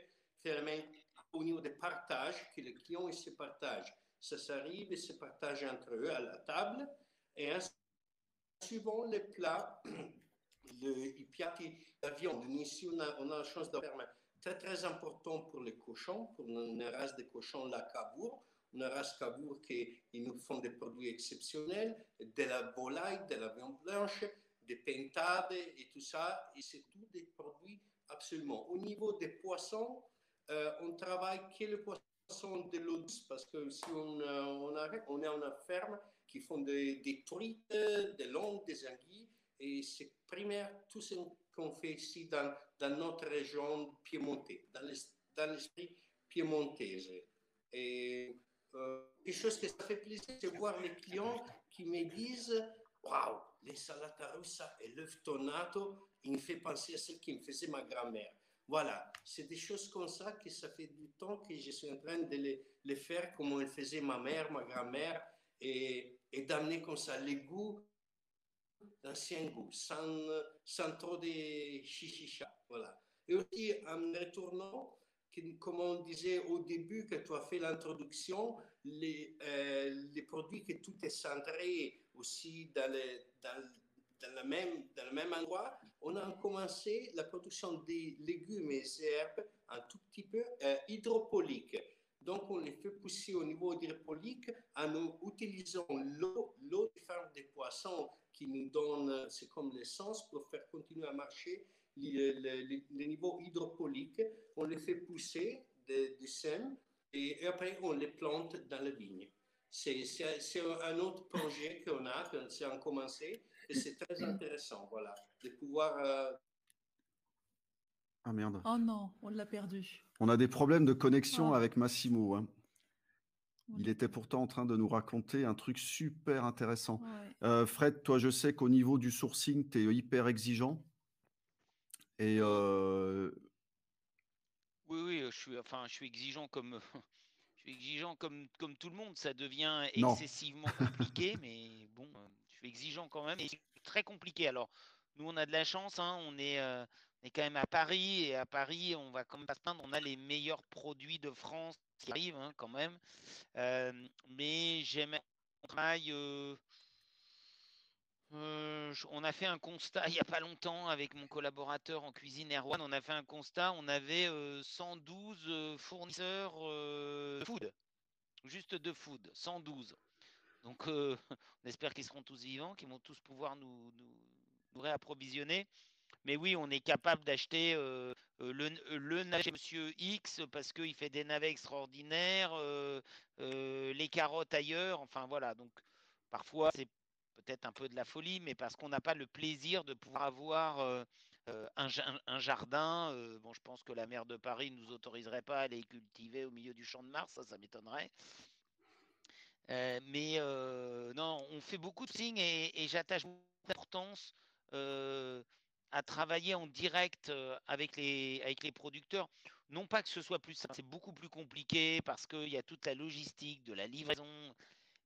[0.42, 0.90] fait
[1.34, 3.94] au niveau des partages, que les clients se partagent.
[4.26, 6.90] Ça s'arrive et se partagent entre eux à la table.
[7.38, 7.60] Et en
[8.64, 9.84] suivant les plats,
[10.82, 14.08] le piatti, la viande, ici on a, on a la chance d'avoir
[14.42, 18.44] très très important pour les cochons, pour une race de cochons, la cabour.
[18.74, 23.78] Une race cabour qui nous font des produits exceptionnels, de la volaille, de la viande
[23.84, 24.26] blanche,
[24.64, 26.52] des pentades et tout ça.
[26.56, 28.68] Et c'est tout des produits absolument.
[28.72, 30.02] Au niveau des poissons,
[30.50, 32.02] euh, on travaille que le poisson
[32.72, 36.00] de l'eau douce parce que si on, euh, on, a, on est en une ferme
[36.28, 39.30] qui font des, des truites, des longues, des anguilles.
[39.60, 41.16] Et c'est primaire tout ce
[41.56, 45.98] qu'on fait ici dans, dans, notre région piémontaise, dans l'esprit
[46.28, 47.10] piémontaise.
[47.72, 48.42] Et
[48.74, 52.64] euh, chose qui ça fait plaisir, c'est voir les clients qui me disent
[53.04, 57.68] Waouh, l'insalata russa et l'œuf tonato, il me fait penser à ce qui me faisait
[57.68, 58.34] ma grand-mère.
[58.68, 61.98] Voilà, c'est des choses comme ça que ça fait du temps que je suis en
[61.98, 62.36] train de
[62.84, 65.22] les, faire comme elle faisait ma mère, ma grand-mère,
[65.62, 67.80] et, et d'amener comme ça les goûts,
[69.04, 70.28] l'ancien goût, sans,
[70.64, 72.52] sans trop de chichicha.
[72.68, 73.00] Voilà.
[73.28, 74.98] Et aussi, en retournant,
[75.60, 80.74] comme on disait au début, que tu as fait l'introduction, les, euh, les produits que
[80.74, 83.02] tout est centré aussi dans le,
[83.44, 83.70] dans,
[84.22, 88.84] dans, le même, dans le même endroit, on a commencé la production des légumes et
[89.02, 91.78] herbes un tout petit peu euh, hydroponique.
[92.22, 97.44] Donc, on les fait pousser au niveau hydroponique en utilisant l'eau, l'eau des fermes des
[97.44, 104.22] poissons qui nous donne, c'est comme l'essence pour faire continuer à marcher les, niveaux hydroponiques.
[104.56, 106.28] On les fait pousser des, des
[107.14, 109.30] et, après on les plante dans la vigne.
[109.70, 110.04] C'est
[110.84, 115.14] un autre projet qu'on a, qu'on a commencé et c'est très intéressant, voilà,
[115.44, 116.32] de pouvoir euh,
[118.26, 118.60] ah merde.
[118.66, 120.04] Oh non, on l'a perdu.
[120.20, 122.36] On a des problèmes de connexion avec Massimo.
[122.36, 122.48] Hein.
[123.80, 127.00] Il était pourtant en train de nous raconter un truc super intéressant.
[127.44, 130.84] Euh, Fred, toi, je sais qu'au niveau du sourcing, tu es hyper exigeant.
[132.18, 133.32] Et euh,
[134.88, 136.80] oui, oui, je suis, enfin, je suis exigeant comme,
[137.56, 139.18] je suis exigeant comme, comme tout le monde.
[139.18, 142.08] Ça devient excessivement compliqué, mais bon,
[142.66, 143.40] exigeant quand même.
[143.40, 143.50] Et
[143.84, 144.48] très compliqué.
[144.48, 144.70] Alors,
[145.18, 146.00] nous, on a de la chance.
[146.00, 146.86] Hein, on est, euh,
[147.34, 149.94] quand même à Paris et à Paris, on va quand même pas se plaindre, on
[149.94, 152.98] a les meilleurs produits de France qui arrivent hein, quand même.
[153.58, 153.92] Euh,
[154.30, 155.18] mais j'aime
[155.68, 156.12] travail.
[156.12, 156.56] Euh,
[158.34, 162.12] euh, on a fait un constat il n'y a pas longtemps avec mon collaborateur en
[162.12, 162.82] cuisine Erwan.
[162.82, 163.74] On a fait un constat.
[163.74, 164.30] On avait
[164.64, 166.54] 112 fournisseurs
[167.46, 167.72] food,
[168.44, 169.96] juste de food, 112.
[170.66, 173.92] Donc, on espère qu'ils seront tous vivants, qu'ils vont tous pouvoir nous,
[174.76, 175.68] réapprovisionner.
[176.26, 180.96] Mais oui, on est capable d'acheter euh, euh, le, le, navet Monsieur X parce qu'il
[180.96, 183.00] fait des navets extraordinaires, euh,
[183.38, 185.00] les carottes ailleurs.
[185.02, 185.54] Enfin voilà.
[185.54, 185.72] Donc
[186.32, 186.90] parfois c'est
[187.36, 190.24] peut-être un peu de la folie, mais parce qu'on n'a pas le plaisir de pouvoir
[190.24, 191.06] avoir
[191.78, 193.14] un, jardin.
[193.44, 196.46] bon, je pense que la maire de Paris ne nous autoriserait pas à les cultiver
[196.46, 198.10] au milieu du champ de Mars, ça, ça m'étonnerait.
[199.70, 200.40] Mais
[201.16, 203.24] non, on fait beaucoup de signes et, et j'attache
[203.68, 204.36] d'importance
[204.72, 207.32] à travailler en direct
[207.68, 209.30] avec les, avec les producteurs.
[209.70, 212.62] Non pas que ce soit plus simple, c'est beaucoup plus compliqué parce qu'il y a
[212.62, 214.28] toute la logistique de la livraison,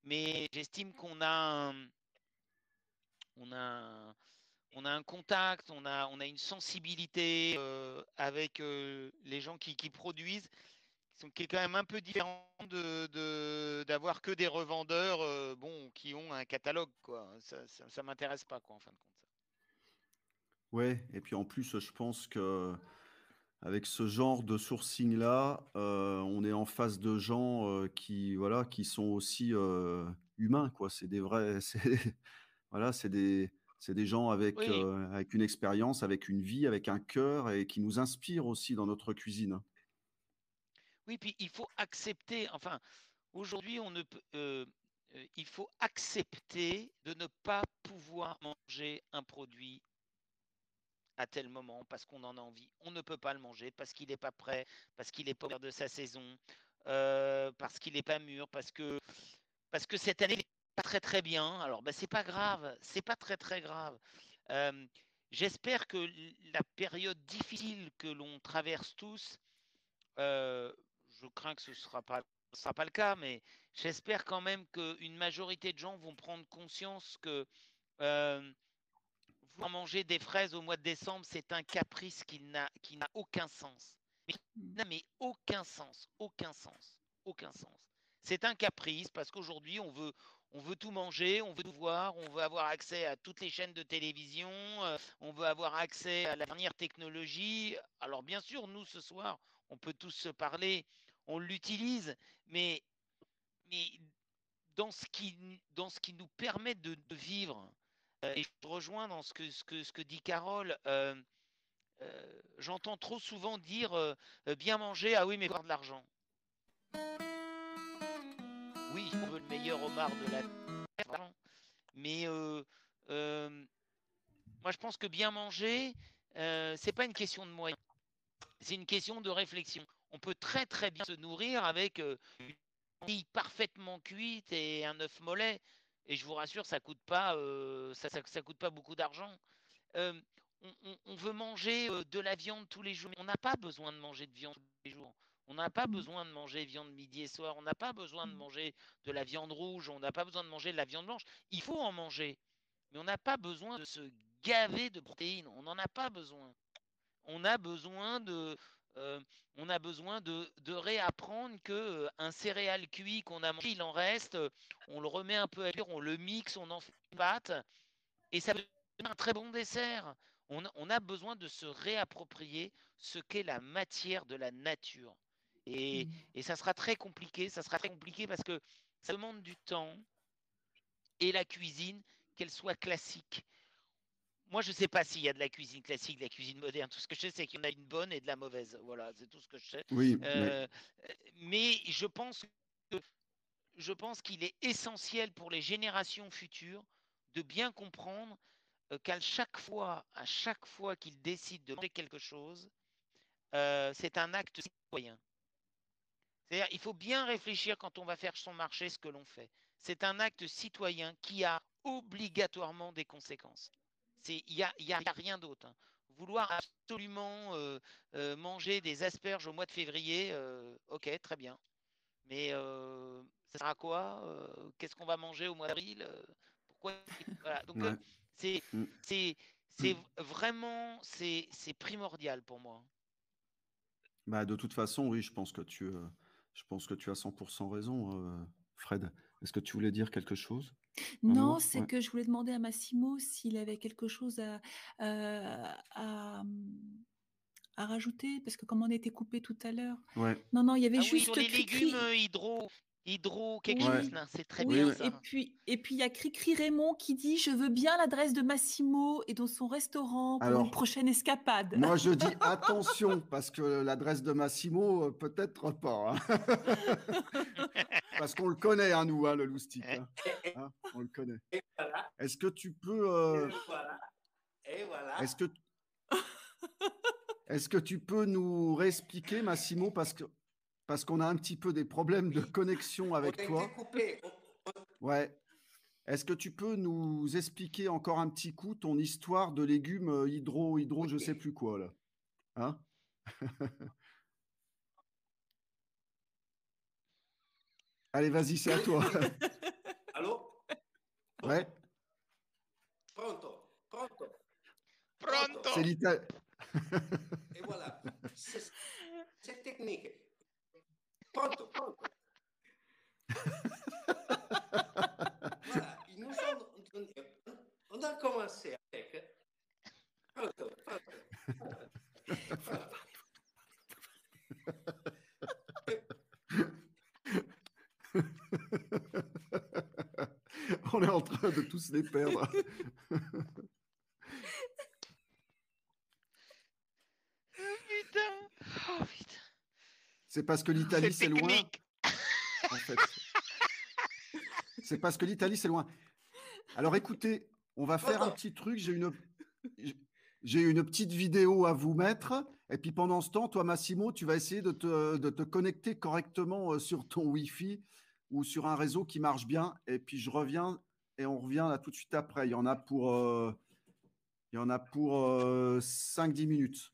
[0.04, 1.76] mais j'estime qu'on a un,
[3.38, 4.14] on a,
[4.76, 7.58] on a un contact, on a, on a une sensibilité
[8.18, 10.50] avec les gens qui, qui produisent
[11.36, 15.20] qui est quand même un peu différent de d'avoir que des revendeurs
[15.58, 18.98] bon qui ont un catalogue quoi ça ça, ça m'intéresse pas quoi en fin de
[18.98, 19.20] compte
[20.72, 22.74] Ouais, et puis en plus, je pense que
[23.62, 28.36] avec ce genre de sourcing là, euh, on est en face de gens euh, qui
[28.36, 30.06] voilà, qui sont aussi euh,
[30.38, 30.90] humains quoi.
[30.90, 31.60] C'est des vrais,
[32.72, 37.00] voilà, c'est des c'est des gens avec avec une expérience, avec une vie, avec un
[37.00, 39.60] cœur et qui nous inspirent aussi dans notre cuisine.
[41.10, 42.48] Oui, puis il faut accepter.
[42.52, 42.80] Enfin,
[43.34, 44.68] aujourd'hui, on ne peut.
[45.36, 49.82] il faut accepter de ne pas pouvoir manger un produit
[51.18, 52.70] à tel moment parce qu'on en a envie.
[52.82, 55.48] On ne peut pas le manger parce qu'il n'est pas prêt, parce qu'il n'est pas
[55.58, 56.38] de sa saison,
[56.86, 59.00] euh, parce qu'il n'est pas mûr, parce que,
[59.72, 61.60] parce que cette année n'est pas très très bien.
[61.60, 63.98] Alors ben, c'est pas grave, c'est pas très très grave.
[64.52, 64.86] Euh,
[65.32, 66.08] j'espère que
[66.54, 69.40] la période difficile que l'on traverse tous,
[70.20, 70.72] euh,
[71.22, 73.42] je crains que ce ne sera pas le cas, mais
[73.74, 77.46] j'espère quand même qu'une majorité de gens vont prendre conscience que
[79.68, 82.70] manger des fraises au mois de décembre, c'est un caprice qui n'a
[83.14, 83.96] aucun sens.
[84.28, 87.76] Mais, mais aucun sens, aucun sens, aucun sens.
[88.24, 90.14] C'est un caprice parce qu'aujourd'hui on veut
[90.52, 93.52] on veut tout manger, on veut tout voir, on veut avoir accès à toutes les
[93.52, 97.76] chaînes de télévision, euh, on veut avoir accès à la dernière technologie.
[98.00, 99.40] Alors bien sûr, nous ce soir,
[99.70, 100.88] on peut tous se parler,
[101.30, 102.18] on l'utilise,
[102.48, 102.84] mais
[104.76, 105.36] dans ce qui
[106.14, 107.72] nous permet de, vivre,
[108.26, 110.78] euh, et je rejoins dans ce que dit Carole.
[110.88, 111.16] Euh,
[112.02, 113.92] euh, j'entends trop souvent dire
[114.58, 116.04] bien manger, ah oui, mais avoir de l'argent.
[118.94, 121.32] Oui, on veut le meilleur homard de la terre,
[121.94, 122.26] mais
[124.64, 125.94] moi je pense que bien manger,
[126.34, 127.80] c'est pas une question de moyens,
[128.62, 129.86] c'est une question de réflexion.
[130.12, 135.62] On peut très très bien se nourrir avec une parfaitement cuite et un œuf mollet.
[136.08, 139.32] Et je vous rassure, ça coûte pas, euh, ça, ça, coûte pas beaucoup d'argent.
[139.96, 140.20] Euh,
[141.06, 143.12] on, veut manger de la viande tous les jours.
[143.18, 145.14] On n'a pas besoin de manger de viande tous les jours.
[145.48, 147.56] On n'a pas besoin de manger viande midi et soir.
[147.58, 148.38] On n'a pas besoin de mmh.
[148.38, 149.90] manger de la viande rouge.
[149.90, 151.24] On n'a pas besoin de manger de la viande blanche.
[151.52, 152.38] Il faut en manger.
[152.92, 154.12] Mais on n'a pas besoin de se
[154.44, 155.48] gaver de protéines.
[155.48, 156.54] On n'en a pas besoin.
[157.26, 158.58] On a besoin de,
[158.98, 159.20] euh,
[159.58, 163.92] on a besoin de, réapprendre que euh, un céréal cuit qu'on a mangé, il en
[163.92, 164.50] reste, euh,
[164.88, 167.52] on le remet un peu à cuire, on le mixe, on en fait une pâte,
[168.32, 168.66] et ça devient
[169.04, 170.16] un très bon dessert.
[170.52, 175.16] On, a besoin de se réapproprier ce qu'est la matière de la nature.
[175.68, 176.12] Et, Mmh.
[176.34, 177.50] et ça sera très compliqué.
[177.50, 178.60] Ça sera très compliqué parce que
[179.04, 179.96] ça demande du temps
[181.20, 182.02] et la cuisine,
[182.36, 183.46] qu'elle soit classique.
[184.50, 186.58] Moi, je ne sais pas s'il y a de la cuisine classique, de la cuisine
[186.60, 186.90] moderne.
[186.90, 188.36] Tout ce que je sais, c'est qu'il y en a une bonne et de la
[188.36, 188.78] mauvaise.
[188.84, 189.86] Voilà, c'est tout ce que je sais.
[189.92, 190.68] Oui, mais- Euh,
[191.42, 192.42] mais je pense
[192.90, 193.00] que
[193.76, 196.84] je pense qu'il est essentiel pour les générations futures
[197.36, 198.38] de bien comprendre
[198.92, 202.70] euh, qu'à chaque fois, à chaque fois qu'ils décident de manger quelque chose,
[203.54, 205.18] euh, c'est un acte citoyen.
[206.50, 209.50] C'est-à-dire, il faut bien réfléchir quand on va faire son marché ce que l'on fait.
[209.82, 213.70] C'est un acte citoyen qui a obligatoirement des conséquences.
[214.22, 215.68] C'est- Il n'y a, y a- rien d'autre.
[215.68, 215.76] hein.
[216.18, 217.80] Vouloir absolument euh,
[218.16, 221.58] euh, manger des asperges au mois de février, euh, ok, très bien.
[222.30, 226.08] Mais ça sera quoi Euh, Qu'est-ce qu'on va manger au mois d'avril
[226.68, 226.94] Pourquoi
[227.42, 227.64] voilà.
[227.64, 227.96] Donc Ouais.
[228.38, 228.84] c'est Mm.
[229.02, 231.48] c'est vraiment c'est
[231.80, 232.84] primordial pour moi.
[234.28, 235.90] Bah, de toute façon, oui, je pense que tu,
[236.54, 238.46] je pense que tu as 100% raison,
[238.78, 239.12] Fred.
[239.42, 240.76] Est-ce que tu voulais dire quelque chose?
[241.24, 241.88] Non, mot c'est Ouais.
[241.88, 244.62] que je voulais demander à Massimo s'il avait quelque chose à,
[245.02, 246.44] euh, à,
[247.78, 249.98] à rajouter, parce que comme on était coupé tout à l'heure.
[250.16, 250.44] Ouais.
[250.54, 252.70] Non, non, il y avait Ah oui, juste sur les légumes euh, hydro
[253.06, 254.96] hydro quelque chose là, c'est très Oui, bien ouais.
[254.96, 255.06] ça.
[255.06, 258.34] et puis et puis il y a Cricri Raymond qui dit je veux bien l'adresse
[258.34, 261.76] de Massimo et dans son restaurant pour Alors, une prochaine escapade.
[261.78, 266.14] Moi, je dis attention, parce que l'adresse de Massimo, euh, peut-être pas.
[266.14, 266.38] hein.
[268.20, 269.84] parce qu'on le connaît, hein, nous, hein, le loustic.
[269.86, 270.08] hein.
[270.56, 271.38] Hein, on le connaît.
[272.20, 273.10] Est-ce que tu peux...
[273.10, 274.00] euh, et voilà,
[274.66, 275.22] et voilà.
[275.24, 275.46] Est-ce que,
[277.48, 280.26] est-ce que tu peux nous réexpliquer, Massimo, parce que
[280.90, 283.68] parce qu'on a un petit peu des problèmes de connexion On avec été toi.
[283.76, 284.20] coupé.
[284.24, 285.38] On- on- Ouais.
[286.08, 290.28] Est-ce que tu peux nous expliquer encore un petit coup ton histoire de légumes euh,
[290.28, 291.94] hydro, hydro, je sais plus quoi là
[292.56, 292.80] Hein
[298.14, 299.04] Allez, vas-y, c'est à toi.
[300.16, 300.42] Allô
[301.44, 301.68] Ouais,
[303.14, 304.26] Pronto, pronto.
[305.20, 305.70] Pronto.
[305.76, 306.20] c'est l'Italie.
[307.56, 308.02] Et voilà.
[309.42, 310.08] C'est technique.
[311.40, 311.96] Pronto, pronto.
[315.68, 319.24] voilà, ils nous ont, on- on a commencé avec.
[320.36, 321.12] Pronto, pronto.
[330.94, 332.48] On est en train de tous les perdre.
[340.40, 341.42] C'est parce que l'Italie, C'est loin.
[341.42, 341.84] technique.
[342.72, 342.96] en fait.
[344.84, 345.86] C'est parce que l'Italie, c'est loin.
[346.78, 348.78] Alors écoutez, on va faire un petit truc.
[348.78, 349.12] J'ai une,
[350.42, 352.46] j'ai une petite vidéo à vous mettre.
[352.70, 355.98] Et puis pendant ce temps, toi, Massimo, tu vas essayer de te, de te connecter
[356.00, 357.84] correctement euh, sur ton Wi-Fi
[358.32, 359.74] ou sur un réseau qui marche bien.
[359.88, 360.80] Et puis je reviens
[361.18, 362.48] et on revient là tout de suite après.
[362.48, 363.52] Il y en a pour, euh,
[364.54, 365.18] il y en a pour
[365.82, 366.94] 5-10 minutes.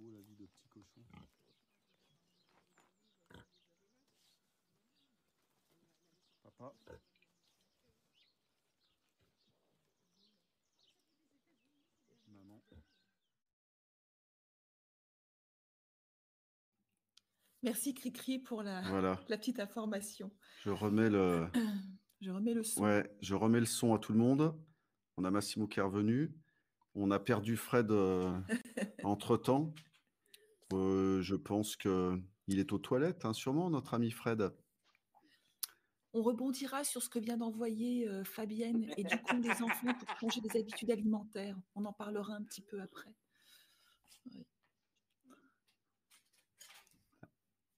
[0.00, 1.02] Beau la vie de petit cochon.
[6.42, 6.74] Papa.
[12.28, 12.60] Maman.
[17.62, 20.30] Merci Cricri pour la, Voilà, la petite information.
[20.64, 21.46] je remets le,
[22.20, 22.82] Je remets le son.
[22.82, 24.54] ouais, je remets le son à tout le monde.
[25.16, 26.34] On a Massimo qui est revenu.
[26.94, 27.90] On a perdu Fred
[29.04, 29.74] entre temps.
[30.72, 34.52] Je pense que il est aux toilettes, hein, sûrement, notre ami Fred.
[36.12, 40.18] On rebondira sur ce que vient d'envoyer euh, Fabienne et du coup des enfants pour
[40.18, 41.56] changer des habitudes alimentaires.
[41.76, 43.14] On en parlera un petit peu après.
[44.26, 44.44] Oui.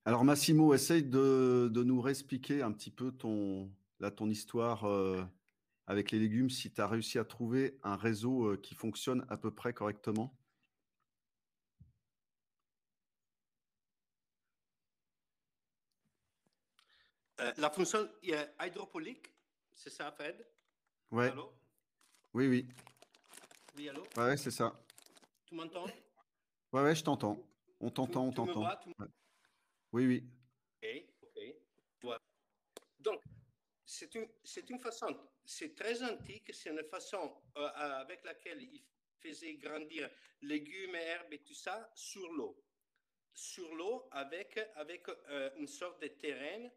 [0.06, 3.70] Alors Massimo, essaye de, de nous réexpliquer un petit peu ton,
[4.00, 5.22] là, ton histoire euh,
[5.86, 9.36] avec les légumes, si tu as réussi à trouver un réseau euh, qui fonctionne à
[9.36, 10.34] peu près correctement.
[17.42, 18.08] Euh, la fonction
[18.60, 19.32] hydroponique,
[19.74, 20.46] c'est ça, Fred?
[21.10, 21.52] Ouais, Allô?
[22.34, 22.68] Oui, oui,
[23.76, 24.02] Oui, allô?
[24.16, 24.72] Ouais, ouais, c'est ça.
[25.44, 25.86] Tu m'entends?
[26.72, 27.36] Ouais, ouais, je t'entends.
[27.80, 28.62] On t'entend, on t'entend.
[28.62, 29.06] Ouais.
[29.92, 30.24] Oui, oui.
[30.82, 31.54] Ok, ok.
[32.02, 32.20] Voilà.
[33.00, 33.20] Donc,
[33.84, 34.28] c'est une,
[34.68, 38.84] une façon, c'est très antique, c'est une façon euh, avec laquelle il
[39.18, 40.08] faisait grandir
[40.42, 42.56] légumes, herbes et tout ça sur l'eau.
[43.34, 46.70] Sur l'eau avec, avec euh, une sorte de terrain.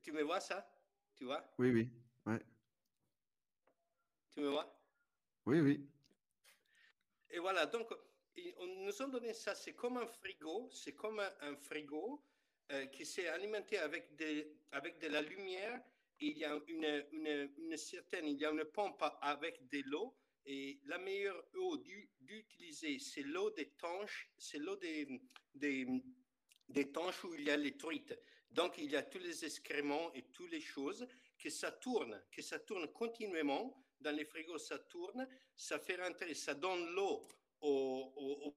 [0.00, 0.66] Tu me vois ça?
[1.14, 1.44] Tu vois?
[1.58, 1.90] Oui, oui.
[2.26, 2.40] Ouais.
[4.30, 4.78] Tu me vois?
[5.46, 5.88] Oui, oui.
[7.30, 7.88] Et voilà, donc,
[8.58, 12.24] on nous ont donné ça, c'est comme un frigo, c'est comme un, un frigo
[12.70, 15.82] euh, qui s'est alimenté avec, des, avec de la lumière.
[16.20, 20.18] Il y a une, une, une certaine, il y a une pompe avec de l'eau.
[20.44, 25.06] Et la meilleure eau d'u- d'utiliser, c'est l'eau des tanches, c'est l'eau des,
[25.54, 25.86] des,
[26.68, 28.18] des tanches où il y a les truites.
[28.52, 31.06] Donc, il y a tous les excréments et toutes les choses,
[31.38, 33.74] que ça tourne, que ça tourne continuellement.
[34.00, 37.26] Dans les frigos, ça tourne, ça fait rentrer, ça donne l'eau
[37.60, 37.68] au,
[38.16, 38.56] au- au-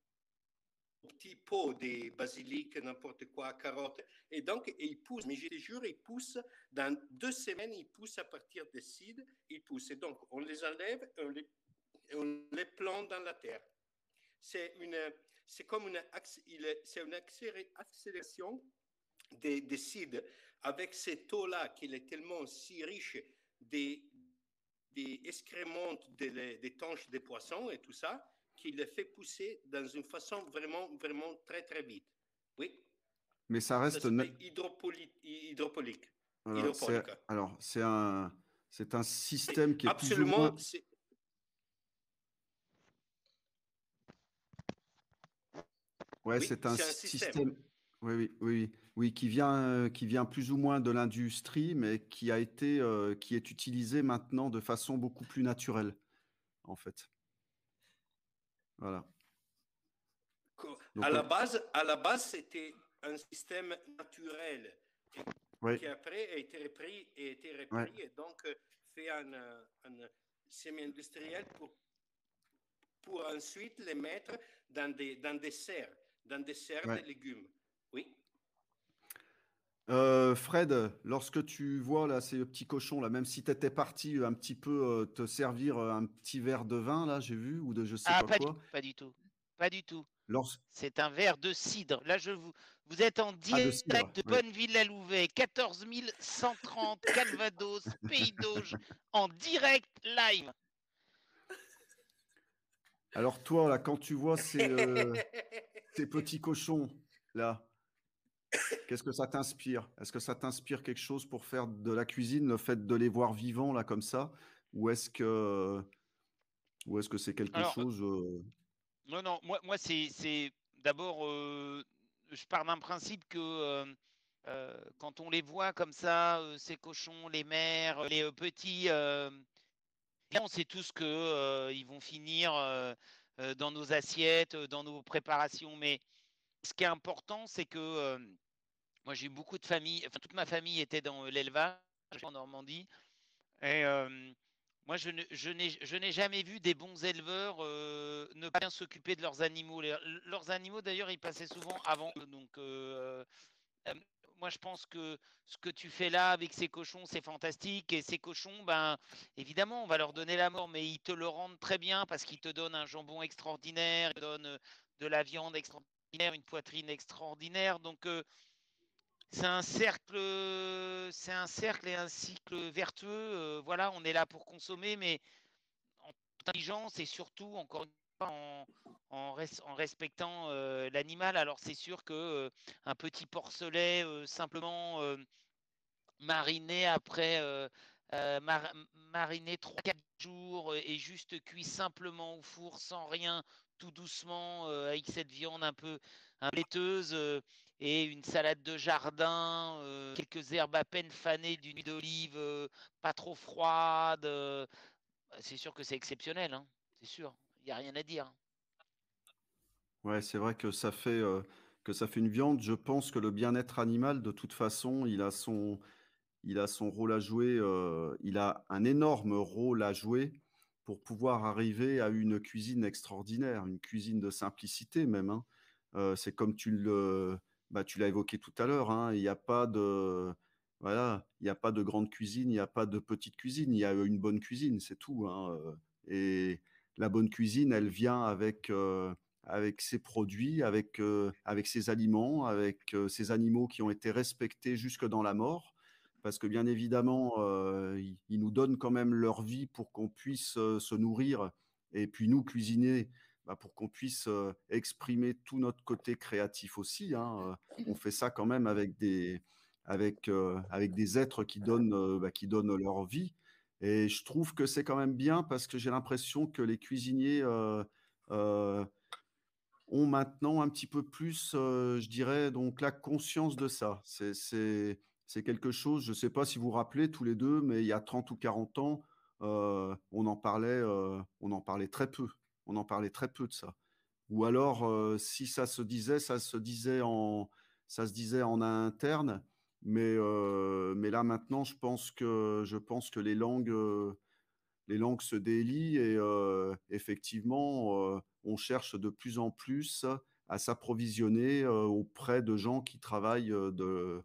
[1.03, 4.01] au petit pot des basilic, n'importe quoi, carottes.
[4.31, 6.39] Et donc, il pousse, mais je te jure, il pousse,
[6.71, 9.91] dans deux semaines, il pousse à partir des cides, il pousse.
[9.91, 11.47] Et donc, on les enlève et on les,
[12.09, 13.61] et on les plante dans la terre.
[14.41, 14.73] C'est
[15.67, 16.03] comme une,
[16.83, 18.63] c'est une accélé- accélération
[19.31, 20.23] des, des cides
[20.61, 23.17] avec cette eau-là qui est tellement si riche
[23.59, 24.03] des,
[24.91, 29.85] des excréments des, des tanches des poissons et tout ça, qu'il les fait pousser dans
[29.85, 32.07] une façon vraiment, vraiment très, très vite.
[32.57, 32.81] Oui,
[33.49, 34.05] Mais ça reste.
[34.05, 36.09] na- s'appelle hydropoli- hydroponique.
[37.27, 38.31] Alors, c'est, un,
[38.69, 40.55] c'est un système qui est Absolument, moins.
[46.23, 47.31] Ouais, Oui, c'est un c'est un système.
[47.33, 47.55] système.
[48.05, 51.73] Oui, oui, oui, oui, oui, qui vient, euh, qui vient plus ou moins de l'industrie,
[51.73, 55.95] mais qui a été, euh, qui est utilisé maintenant de façon beaucoup plus naturelle,
[56.65, 57.09] en fait.
[58.77, 59.03] Voilà.
[60.63, 64.77] Donc, à la euh, base, à la base, c'était un système naturel
[65.67, 68.39] et qui après a été repris et été repris et donc
[68.93, 69.97] fait un, un
[70.47, 71.75] semi-industriel pour,
[73.01, 74.37] pour ensuite les mettre
[74.69, 77.01] dans des, dans des serres, dans des serres Ouais.
[77.01, 77.47] de légumes.
[77.95, 78.11] Oui.
[79.89, 84.17] Euh, Fred, lorsque tu vois là ces petits cochons là, même si tu étais parti
[84.23, 87.59] un petit peu euh, te servir euh, un petit verre de vin là, j'ai vu
[87.59, 88.57] ou de je sais Ah, pas pas du, quoi.
[88.71, 89.13] pas du tout.
[89.57, 90.05] Pas du tout.
[90.27, 92.01] Lors- C'est un verre de cidre.
[92.05, 92.51] Là, je vous,
[92.87, 94.31] vous êtes en Ah, de direct de oui.
[94.33, 95.85] Bonneville-la-Louvet, 14
[96.19, 97.83] 130 Calvados,
[98.31, 98.75] Pays d'Auge,
[99.13, 100.51] en direct live.
[103.13, 105.13] Alors toi là, quand tu vois ces, euh,
[105.93, 106.89] ces petits cochons
[107.33, 107.65] là,
[108.87, 109.89] qu'est-ce que ça t'inspire?
[109.99, 113.09] Est-ce que ça t'inspire quelque chose pour faire de la cuisine, le fait de les
[113.09, 114.31] voir vivants là comme ça,
[114.73, 115.81] ou est-ce que,
[116.85, 118.43] ou est-ce que c'est quelque Alors, chose euh,
[119.07, 121.83] Non, non, moi, moi c'est, d'abord, euh,
[122.31, 123.85] je pars d'un principe que
[124.47, 130.65] euh, quand on les voit comme ça, ces cochons, les mères, les petits, on sait
[130.65, 132.51] tous que ils vont finir
[133.57, 135.75] dans nos assiettes, dans nos préparations.
[135.77, 135.99] Mais
[136.63, 138.19] ce qui est important, c'est que
[139.05, 141.77] moi j'ai eu beaucoup de familles, enfin toute ma famille était dans euh, l'élevage
[142.23, 142.87] en Normandie.
[143.61, 144.09] Et euh,
[144.85, 149.41] moi, je n'ai jamais vu des bons éleveurs euh, ne pas bien s'occuper de leurs
[149.41, 149.81] animaux.
[150.25, 152.25] Leurs animaux, d'ailleurs, ils passaient souvent avant eux.
[152.27, 152.57] Donc,
[154.39, 157.93] moi, je pense que ce que tu fais là avec ces cochons, c'est fantastique.
[157.93, 158.97] Et ces cochons, ben,
[159.37, 162.23] évidemment, on va leur donner la mort, mais ils te le rendent très bien parce
[162.23, 164.59] qu'ils te donnent un jambon extraordinaire, ils te donnent
[164.99, 167.79] de la viande extraordinaire, une poitrine extraordinaire.
[167.79, 168.05] Donc,
[169.31, 170.17] c'est un cercle,
[171.11, 173.59] c'est un cercle et un cycle vertueux.
[173.65, 175.19] voilà, on est là pour consommer, mais
[176.03, 176.11] en
[176.41, 178.33] intelligence et surtout, encore une fois,
[179.09, 179.33] en,
[179.73, 180.49] respectant
[180.91, 181.37] l'animal.
[181.37, 182.49] Alors, c'est sûr que
[182.85, 185.01] un petit porcelet simplement
[186.19, 187.41] mariné après
[189.11, 193.43] mariné 3-4 jours et juste cuit simplement au four sans rien,
[193.77, 195.99] tout doucement, avec cette viande un peu
[196.53, 197.41] laiteuse
[197.79, 199.79] et une salade de jardin,
[200.15, 202.69] quelques herbes à peine fanées d'une huile d'olive
[203.01, 204.21] pas trop froide.
[204.21, 206.65] Bah, c'est sûr que c'est exceptionnel, hein,
[206.99, 207.33] c'est sûr.
[207.61, 208.31] Il n'y a rien à dire.
[210.03, 211.21] Ouais, c'est vrai que ça fait
[211.83, 212.61] que ça fait une viande.
[212.61, 215.79] Je pense que le bien-être animal, de toute façon, il a son,
[216.43, 217.59] il a son rôle à jouer.
[218.21, 220.33] il a un énorme rôle à jouer
[220.85, 225.29] pour pouvoir arriver à une cuisine extraordinaire, une cuisine de simplicité même.
[225.29, 226.15] Hein.
[226.15, 227.39] c'est comme tu le,
[227.71, 228.91] bah, tu l'as évoqué tout à l'heure.
[228.91, 230.33] Hein, il n'y a pas de,
[230.79, 233.73] voilà, il n'y a pas de grande cuisine, il n'y a pas de petite cuisine.
[233.73, 235.27] Il y a une bonne cuisine, c'est tout.
[235.27, 235.57] Hein,
[236.07, 236.61] et
[236.97, 238.71] la bonne cuisine, elle vient avec
[239.47, 240.99] avec ses produits, avec,
[241.45, 245.75] avec ses aliments, avec ses animaux qui ont été respectés jusque dans la mort
[246.25, 247.35] parce que bien évidemment,
[247.97, 251.51] ils, nous donnent quand même leur vie pour qu'on puisse se nourrir
[251.93, 253.11] et puis nous cuisiner
[253.45, 254.27] bah, pour qu'on puisse
[254.69, 257.13] exprimer tout notre côté créatif aussi.
[257.13, 259.43] Hein, on fait ça quand même avec des,
[259.85, 260.29] avec,
[260.69, 263.33] avec des êtres qui donnent, bah, qui donnent leur vie.
[263.81, 267.43] Et je trouve que c'est quand même bien parce que j'ai l'impression que les cuisiniers
[269.87, 274.01] ont maintenant un petit peu plus, je dirais, donc la conscience de ça.
[274.05, 277.81] C'est quelque chose, je ne sais pas si vous vous rappelez tous les deux, mais
[277.81, 279.03] il y a 30 ou 40 ans,
[279.41, 280.81] on, en parlait,
[281.41, 282.27] on en parlait très peu.
[282.65, 283.75] On en parlait très peu de ça.
[284.29, 287.49] Ou alors, euh, si ça se disait, ça se disait en,
[287.87, 289.43] ça se disait en interne.
[289.83, 290.15] Mais,
[290.95, 293.71] mais là maintenant, je pense que, je pense que les langues,
[294.87, 296.19] les langues se délient et
[296.89, 300.07] effectivement, on cherche de plus en plus
[300.47, 304.23] à s'approvisionner auprès de gens qui travaillent de,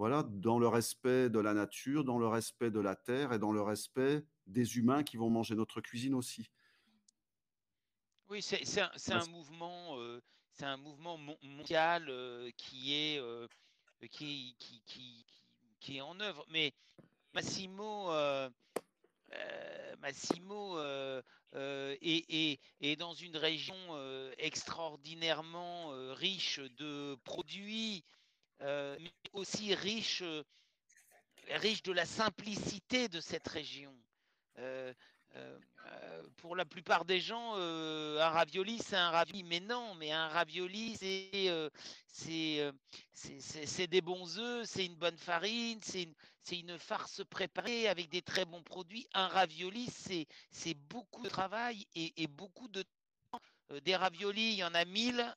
[0.00, 3.52] voilà, dans le respect de la nature, dans le respect de la terre et dans
[3.52, 6.50] le respect des humains qui vont manger notre cuisine aussi.
[8.30, 8.80] Oui, c'est
[9.12, 9.98] un, mouvement,
[10.52, 12.06] c'est un mouvement mondial
[12.56, 13.20] qui, est,
[14.10, 14.56] qui,
[15.80, 16.46] qui, est en œuvre.
[16.48, 16.72] Mais
[17.34, 18.10] Massimo,
[19.98, 20.78] Massimo
[21.52, 23.76] est, est, dans une région
[24.38, 28.04] extraordinairement riche de produits
[28.62, 30.42] euh, mais aussi riche, euh,
[31.48, 33.94] riche de la simplicité de cette région.
[34.58, 34.92] Euh,
[36.36, 39.44] pour la plupart des gens, un ravioli, c'est un ravioli.
[39.44, 41.70] Mais non, mais un ravioli, c'est
[42.12, 46.14] c'est des bons œufs, c'est une bonne farine, c'est une,
[46.52, 49.06] une, farce préparée avec des très bons produits.
[49.14, 53.40] Un ravioli, c'est beaucoup de travail et, beaucoup de temps.
[53.84, 55.34] Des raviolis, il y en a mille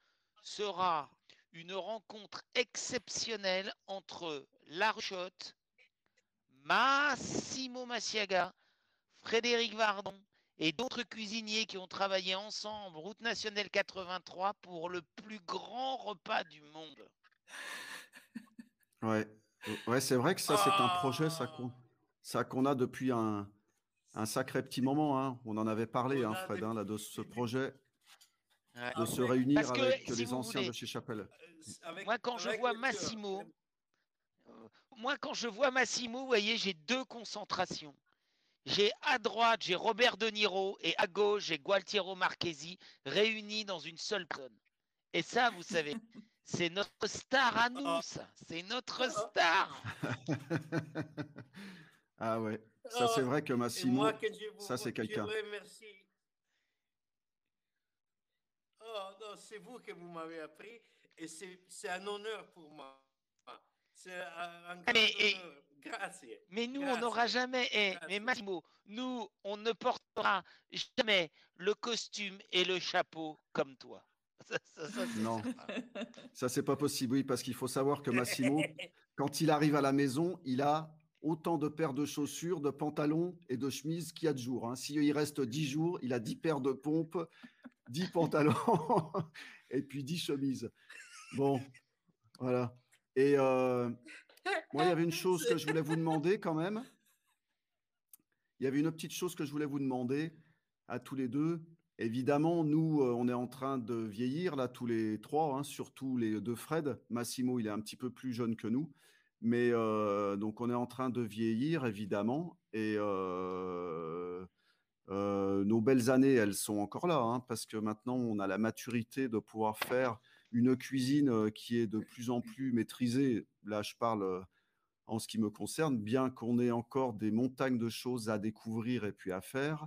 [0.42, 1.10] sera
[1.52, 5.56] une rencontre exceptionnelle entre La Rochotte,
[6.64, 8.54] Massimo Massiaga,
[9.18, 10.18] Frédéric Vardon
[10.58, 16.44] et d'autres cuisiniers qui ont travaillé ensemble, route nationale 83, pour le plus grand repas
[16.44, 17.08] du monde.
[19.04, 19.28] Ouais,
[19.86, 21.72] ouais c'est vrai que ça, c'est un projet ça qu'on
[22.22, 23.48] ça qu'on a depuis un,
[24.14, 25.20] un, sacré petit moment.
[25.20, 25.38] Hein.
[25.44, 27.74] On en avait parlé, hein, Fred, hein, là, de ce projet.
[28.98, 31.28] De se réunir avec les anciens de chez Chapelle.
[31.86, 33.44] Euh, moi, quand je vois Massimo,
[34.48, 34.52] euh,
[34.96, 37.94] moi, quand je vois Massimo, vous voyez, j'ai deux concentrations.
[38.66, 43.78] J'ai à droite, j'ai Robert De Niro et à gauche, j'ai Gualtiero Marchesi réunis dans
[43.78, 44.56] une seule personne.
[45.12, 45.94] Et ça, vous savez,
[46.44, 48.28] c'est notre star à nous, ça.
[48.46, 49.82] C'est notre star.
[52.18, 54.06] ah ouais, ça c'est vrai que Massimo,
[54.58, 55.26] ça c'est quelqu'un.
[58.80, 60.82] Oh non, c'est vous que vous m'avez appris
[61.16, 63.00] et c'est un honneur pour moi.
[63.92, 65.64] C'est un grand honneur.
[66.50, 67.68] Mais nous, on n'aura jamais.
[67.72, 70.42] Eh, mais Massimo, nous, on ne portera
[70.98, 74.04] jamais le costume et le chapeau comme toi.
[75.18, 75.40] non,
[76.32, 78.62] ça c'est pas possible, oui, parce qu'il faut savoir que Massimo,
[79.16, 83.38] quand il arrive à la maison, il a autant de paires de chaussures, de pantalons
[83.48, 84.68] et de chemises qu'il y a de jours.
[84.68, 84.76] Hein.
[84.76, 87.18] S'il reste 10 jours, il a 10 paires de pompes,
[87.88, 88.54] 10 pantalons
[89.70, 90.70] et puis 10 chemises.
[91.36, 91.60] Bon,
[92.38, 92.76] voilà.
[93.16, 93.88] Et euh,
[94.72, 96.84] moi, il y avait une chose que je voulais vous demander quand même.
[98.60, 100.32] Il y avait une petite chose que je voulais vous demander
[100.88, 101.64] à tous les deux.
[101.98, 106.40] Évidemment, nous, on est en train de vieillir, là, tous les trois, hein, surtout les
[106.40, 106.98] deux Fred.
[107.08, 108.92] Massimo, il est un petit peu plus jeune que nous.
[109.40, 109.70] Mais
[110.36, 112.58] donc, on est en train de vieillir, évidemment.
[112.72, 112.96] Et
[115.08, 119.28] nos belles années, elles sont encore là, hein, parce que maintenant, on a la maturité
[119.28, 120.18] de pouvoir faire
[120.50, 123.46] une cuisine qui est de plus en plus maîtrisée.
[123.64, 124.44] Là, je parle
[125.06, 129.04] en ce qui me concerne, bien qu'on ait encore des montagnes de choses à découvrir
[129.04, 129.86] et puis à faire.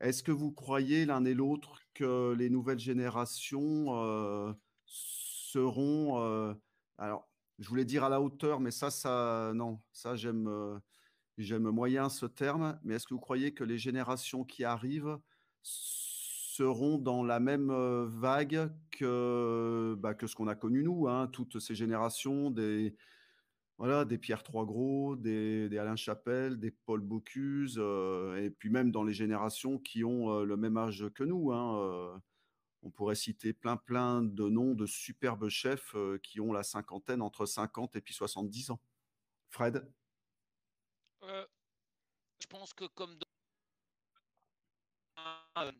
[0.00, 6.56] Est-ce que vous croyez l'un et l'autre que les nouvelles générations seront...
[6.98, 7.28] alors,
[7.58, 10.80] je voulais dire à la hauteur, mais ça, ça, non, ça, j'aime,
[11.36, 12.78] j'aime moyen ce terme.
[12.82, 15.18] Mais est-ce que vous croyez que les générations qui arrivent
[15.62, 17.70] seront dans la même
[18.06, 22.96] vague que, bah, que ce qu'on a connu nous, hein, toutes ces générations des,
[23.80, 29.04] voilà, des Pierre Trois-Gros, des, des, Alain Chapelle, des Paul Bocuse, et puis même dans
[29.04, 31.50] les générations qui ont le même âge que nous.
[31.50, 32.20] Hein,
[32.82, 37.46] on pourrait citer plein plein de noms de superbes chefs qui ont la cinquantaine, entre
[37.46, 38.80] 50 et puis 70 ans.
[39.48, 39.90] Fred?
[41.22, 43.18] Je pense que comme
[45.56, 45.72] il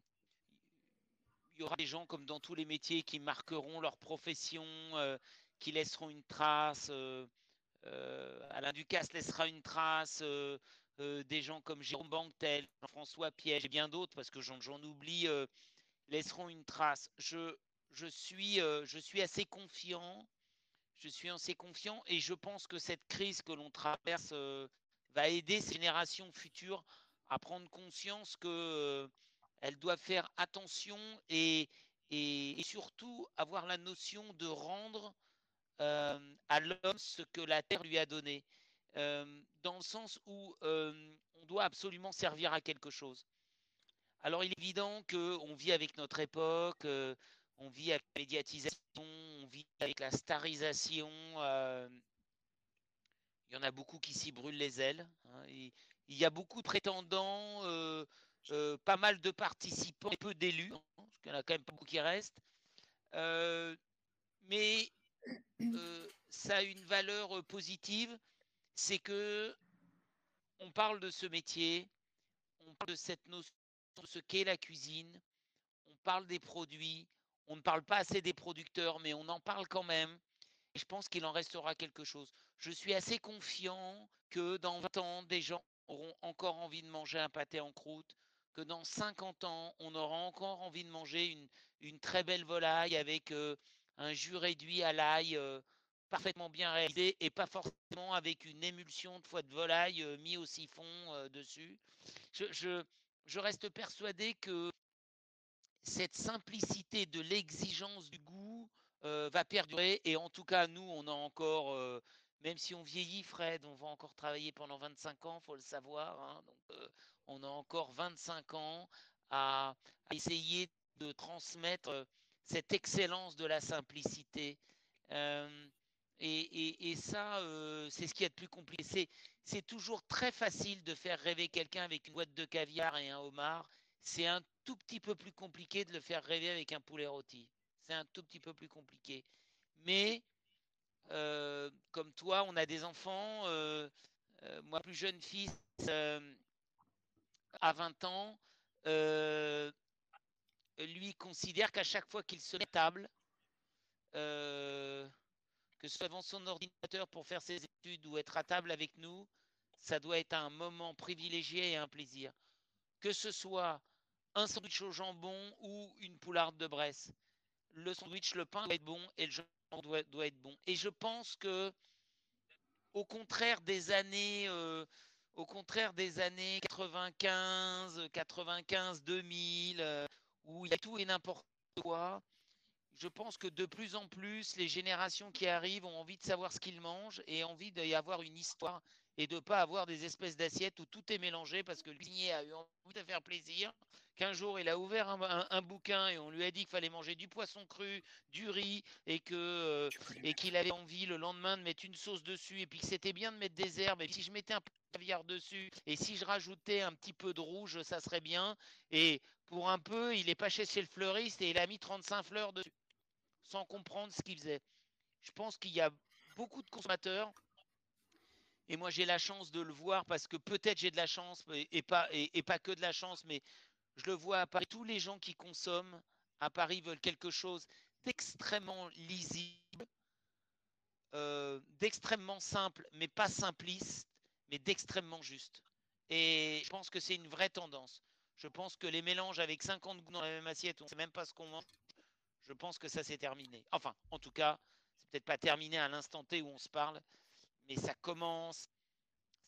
[1.58, 4.64] y aura des gens comme dans tous les métiers qui marqueront leur profession,
[5.58, 6.90] qui laisseront une trace.
[8.50, 10.22] Alain Ducasse laissera une trace.
[10.98, 15.26] des gens comme Jérôme Banquetel, François Piège et bien d'autres, parce que j'en oublie,
[16.10, 17.10] laisseront une trace.
[17.18, 17.56] Je,
[18.08, 18.84] suis, euh,
[19.22, 20.26] assez confiant.
[20.98, 24.68] Je suis assez confiant et je pense que cette crise que l'on traverse euh,
[25.14, 26.84] va aider ces générations futures
[27.28, 29.08] à prendre conscience qu'elles euh,
[29.80, 30.98] doivent faire attention
[31.30, 31.68] et,
[32.62, 35.14] surtout avoir la notion de rendre
[35.80, 38.44] à l'homme ce que la terre lui a donné,
[38.94, 43.26] dans le sens où on doit absolument servir à quelque chose.
[44.22, 47.14] Alors il est évident qu'on vit avec notre époque, euh,
[47.56, 51.10] on vit avec la médiatisation, on vit avec la starisation.
[51.38, 51.88] Euh,
[53.48, 55.08] il y en a beaucoup qui s'y brûlent les ailes.
[55.24, 55.72] Hein, il
[56.16, 58.04] y a beaucoup de prétendants, euh,
[58.84, 61.64] pas mal de participants et peu d'élus, hein, parce qu'il y en a quand même
[61.64, 62.38] pas beaucoup qui restent.
[64.42, 64.92] mais
[66.28, 68.18] ça a une valeur positive,
[68.74, 69.56] c'est que
[70.60, 71.88] on parle de ce métier,
[72.66, 73.54] on parle de cette notion
[74.04, 75.20] ce qu'est la cuisine,
[75.86, 77.06] on parle des produits,
[77.46, 80.18] on ne parle pas assez des producteurs, mais on en parle quand même.
[80.74, 82.32] Je pense qu'il en restera quelque chose.
[82.58, 87.18] Je suis assez confiant que dans 20 ans, des gens auront encore envie de manger
[87.18, 88.16] un pâté en croûte,
[88.54, 91.48] que dans 50 ans, on aura encore envie de manger une,
[91.80, 93.56] une très belle volaille avec euh,
[93.98, 95.60] un jus réduit à l'ail euh,
[96.10, 100.36] parfaitement bien réalisé et pas forcément avec une émulsion de foie de volaille euh, mis
[100.36, 101.78] au siphon dessus.
[102.32, 104.70] je, reste persuadé que
[105.82, 108.70] cette simplicité de l'exigence du goût
[109.04, 110.00] euh, va perdurer.
[110.04, 112.02] Et en tout cas, nous, on a encore, euh,
[112.42, 116.20] même si on vieillit, Fred, on va encore travailler pendant 25 ans, faut le savoir.
[116.20, 116.42] Hein.
[116.72, 116.88] euh,
[117.26, 118.88] on a encore 25 ans
[119.30, 119.74] à,
[120.12, 120.68] essayer
[120.98, 122.06] de transmettre
[122.50, 124.58] cette excellence de la simplicité.
[126.20, 129.08] Et, ça, euh, c'est ce qui est le plus compliqué.
[129.42, 133.18] C'est toujours très facile de faire rêver quelqu'un avec une boîte de caviar et un
[133.18, 133.68] homard.
[134.02, 137.48] C'est un tout petit peu plus compliqué de le faire rêver avec un poulet rôti.
[137.86, 139.24] C'est un tout petit peu plus compliqué.
[139.84, 140.22] Mais,
[141.10, 143.46] euh, comme toi, on a des enfants.
[143.46, 143.88] Euh,
[144.64, 145.58] moi, plus jeune fils,
[147.60, 148.38] à 20 ans,
[150.86, 153.08] lui considère qu'à chaque fois qu'il se met à table,
[154.12, 158.96] que ce soit devant son ordinateur pour faire ses études ou être à table avec
[158.98, 159.26] nous,
[159.80, 162.32] ça doit être un moment privilégié et un plaisir.
[163.00, 163.80] Que ce soit
[164.34, 167.12] un sandwich au jambon ou une poularde de Bresse.
[167.72, 170.56] Le sandwich, le pain doit être bon et le jambon doit, être bon.
[170.66, 171.72] Et je pense que,
[172.92, 174.84] au contraire des années, euh,
[175.34, 179.80] au contraire des années 95, 95, 2000,
[180.44, 181.46] où il y a tout et n'importe
[181.80, 182.22] quoi,
[183.00, 186.52] je pense que de plus en plus, les générations qui arrivent ont envie de savoir
[186.52, 188.82] ce qu'ils mangent et envie d'y avoir une histoire
[189.16, 191.96] et de ne pas avoir des espèces d'assiettes où tout est mélangé parce que le
[191.96, 193.72] cuisinier a eu envie de faire plaisir.
[194.16, 197.14] Qu'un jour, il a ouvert un, bouquin et on lui a dit qu'il fallait manger
[197.14, 198.02] du poisson cru,
[198.32, 199.90] du riz et que euh,
[200.22, 203.14] et qu'il avait envie le lendemain de mettre une sauce dessus et puis que c'était
[203.14, 206.16] bien de mettre des herbes et si je mettais un peu caviar dessus et si
[206.16, 208.56] je rajoutais un petit peu de rouge, ça serait bien.
[208.90, 212.24] Et pour un peu, il est pas chez le fleuriste et il a mis 35
[212.24, 212.70] fleurs dessus
[213.50, 214.62] sans comprendre ce qu'il faisait.
[215.22, 215.90] Je pense qu'il y a
[216.36, 217.32] beaucoup de consommateurs,
[218.68, 221.44] et moi j'ai la chance de le voir parce que peut-être j'ai de la chance,
[221.52, 223.42] et pas, et, pas que de la chance, mais
[223.96, 226.00] je le vois à Paris, tous les gens qui consomment
[226.38, 227.66] à Paris veulent quelque chose
[228.04, 229.86] d'extrêmement lisible,
[231.14, 234.08] euh, d'extrêmement simple, mais pas simpliste,
[234.50, 235.62] mais d'extrêmement juste.
[236.08, 238.02] Et je pense que c'est une vraie tendance.
[238.36, 240.96] Je pense que les mélanges avec 50 goûts dans la même assiette, on ne sait
[240.96, 241.64] même pas ce qu'on mange.
[242.48, 243.64] Je pense que ça c'est terminé.
[243.70, 244.58] Enfin, en tout cas,
[245.02, 247.00] c'est peut-être pas terminé à l'instant T où on se parle,
[247.68, 248.68] mais ça commence,